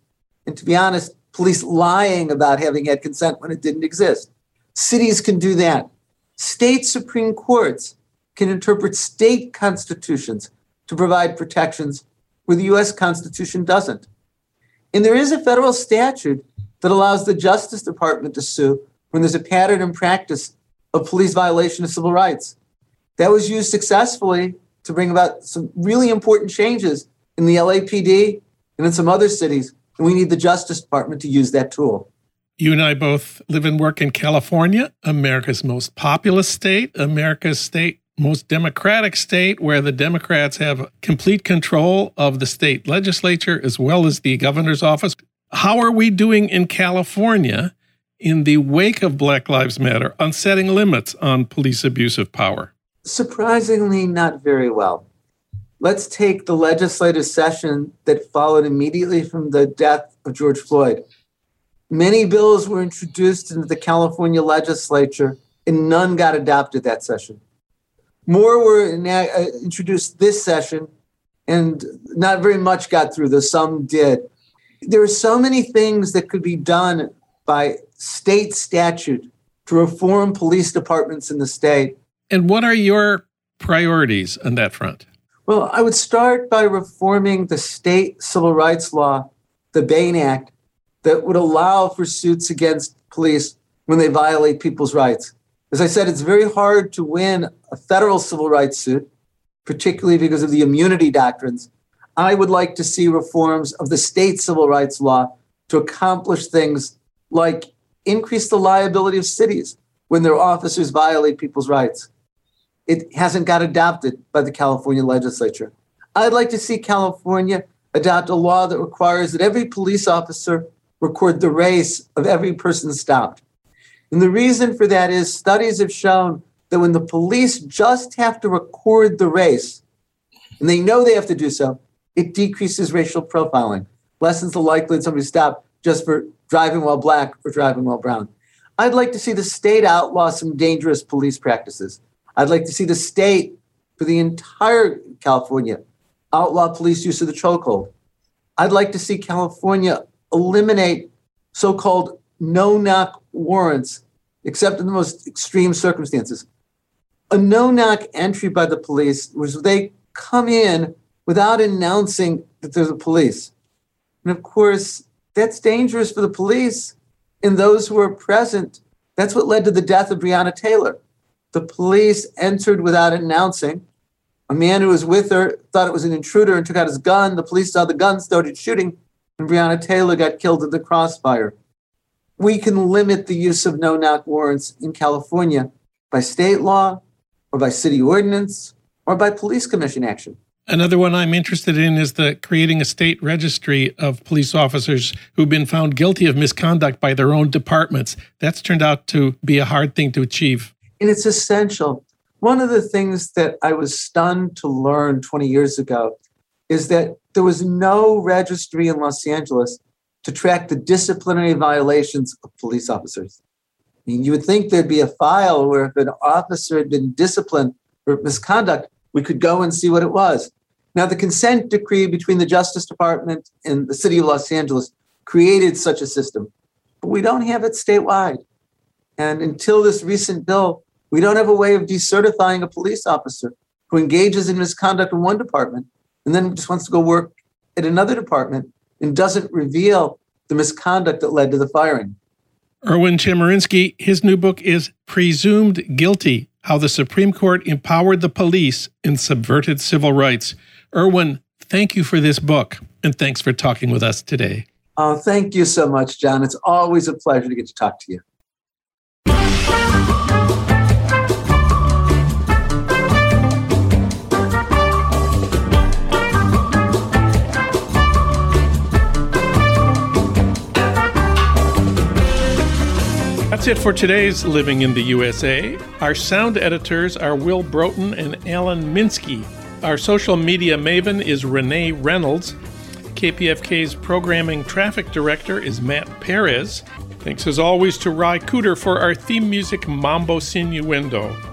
[0.45, 4.32] And to be honest, police lying about having had consent when it didn't exist.
[4.74, 5.89] Cities can do that.
[6.38, 7.95] State Supreme Courts
[8.38, 10.51] can interpret state constitutions
[10.88, 12.06] to provide protections
[12.45, 14.08] where the US Constitution doesn't.
[14.93, 16.45] And there is a federal statute
[16.84, 18.81] that allows the Justice Department to sue
[19.11, 20.53] when there's a pattern and practice
[20.93, 22.57] of police violation of civil rights.
[23.17, 27.07] That was used successfully to bring about some really important changes
[27.38, 28.41] in the LAPD
[28.77, 29.73] and in some other cities.
[29.97, 32.11] And we need the Justice Department to use that tool.
[32.57, 38.01] You and I both live and work in California, America's most populous state, America's state
[38.19, 44.05] most democratic state where the Democrats have complete control of the state legislature as well
[44.05, 45.15] as the governor's office.
[45.54, 47.76] How are we doing in California
[48.20, 52.74] in the wake of Black Lives Matter on setting limits on police abuse of power?
[53.04, 55.06] Surprisingly, not very well.
[55.80, 61.04] Let's take the legislative session that followed immediately from the death of George Floyd.
[61.88, 65.38] Many bills were introduced into the California legislature,
[65.68, 67.39] and none got adopted that session.
[68.26, 70.88] More were uh, introduced this session,
[71.47, 74.30] and not very much got through, though some did
[74.88, 77.09] there are so many things that could be done
[77.45, 79.31] by state statute
[79.65, 81.97] to reform police departments in the state.
[82.29, 83.27] And what are your
[83.59, 85.05] priorities on that front?
[85.45, 89.29] Well, I would start by reforming the state civil rights law,
[89.73, 90.51] the Bane Act,
[91.03, 95.34] that would allow for suits against police when they violate people's rights.
[95.71, 99.09] As I said, it's very hard to win a federal civil rights suit,
[99.65, 101.69] particularly because of the immunity doctrines.
[102.16, 105.36] I would like to see reforms of the state civil rights law
[105.70, 106.99] to accomplish things
[107.32, 107.66] like
[108.05, 112.09] increase the liability of cities when their officers violate people's rights.
[112.86, 115.72] It hasn't got adopted by the California legislature.
[116.16, 120.68] I'd like to see California adopt a law that requires that every police officer
[120.99, 123.41] record the race of every person stopped.
[124.11, 128.39] And the reason for that is studies have shown that when the police just have
[128.41, 129.82] to record the race,
[130.59, 131.80] and they know they have to do so,
[132.16, 133.86] it decreases racial profiling,
[134.20, 138.30] lessens the likelihood somebody stopped just for driving while black or driving while brown.
[138.78, 142.01] I'd like to see the state outlaw some dangerous police practices.
[142.36, 143.53] I'd like to see the state,
[143.97, 145.82] for the entire California,
[146.32, 147.91] outlaw police use of the chokehold.
[148.57, 151.11] I'd like to see California eliminate
[151.53, 154.03] so called no knock warrants,
[154.43, 156.47] except in the most extreme circumstances.
[157.32, 160.95] A no knock entry by the police was they come in
[161.26, 163.51] without announcing that there's a police.
[164.24, 165.03] And of course,
[165.34, 166.95] that's dangerous for the police
[167.41, 168.80] and those who are present.
[169.15, 170.99] That's what led to the death of Breonna Taylor.
[171.51, 173.86] The police entered without announcing.
[174.49, 176.97] A man who was with her thought it was an intruder and took out his
[176.97, 177.36] gun.
[177.36, 178.97] The police saw the gun, started shooting,
[179.38, 181.55] and Breonna Taylor got killed in the crossfire.
[182.38, 185.71] We can limit the use of no knock warrants in California
[186.11, 187.01] by state law
[187.51, 188.74] or by city ordinance
[189.05, 190.38] or by police commission action.
[190.68, 195.49] Another one I'm interested in is the creating a state registry of police officers who've
[195.49, 198.16] been found guilty of misconduct by their own departments.
[198.39, 200.74] That's turned out to be a hard thing to achieve.
[201.01, 202.05] And it's essential.
[202.39, 206.18] One of the things that I was stunned to learn 20 years ago
[206.70, 209.80] is that there was no registry in Los Angeles
[210.24, 213.41] to track the disciplinary violations of police officers.
[213.80, 217.11] I mean, you would think there'd be a file where if an officer had been
[217.11, 220.51] disciplined for misconduct, we could go and see what it was.
[220.95, 224.91] Now, the consent decree between the Justice Department and the city of Los Angeles
[225.26, 226.51] created such a system,
[227.01, 228.43] but we don't have it statewide.
[229.18, 233.53] And until this recent bill, we don't have a way of decertifying a police officer
[233.88, 235.88] who engages in misconduct in one department
[236.26, 237.32] and then just wants to go work
[237.78, 242.16] at another department and doesn't reveal the misconduct that led to the firing.
[242.86, 248.88] Erwin Chemerinsky, his new book is Presumed Guilty How the Supreme Court Empowered the Police
[249.03, 250.55] and Subverted Civil Rights.
[250.95, 254.68] Erwin, thank you for this book, and thanks for talking with us today.
[254.95, 256.41] Oh, thank you so much, Jon.
[256.41, 258.22] It's always a pleasure to get to talk to you.
[273.64, 275.80] That's it for today's Living in the USA.
[276.01, 279.45] Our sound editors are Will Broughton and Alan Minsky.
[279.82, 282.55] Our social media maven is Renee Reynolds.
[283.16, 286.84] KPFK's programming traffic director is Matt Perez.
[287.20, 291.53] Thanks as always to Ry Cooder for our theme music Mambo Sinuendo.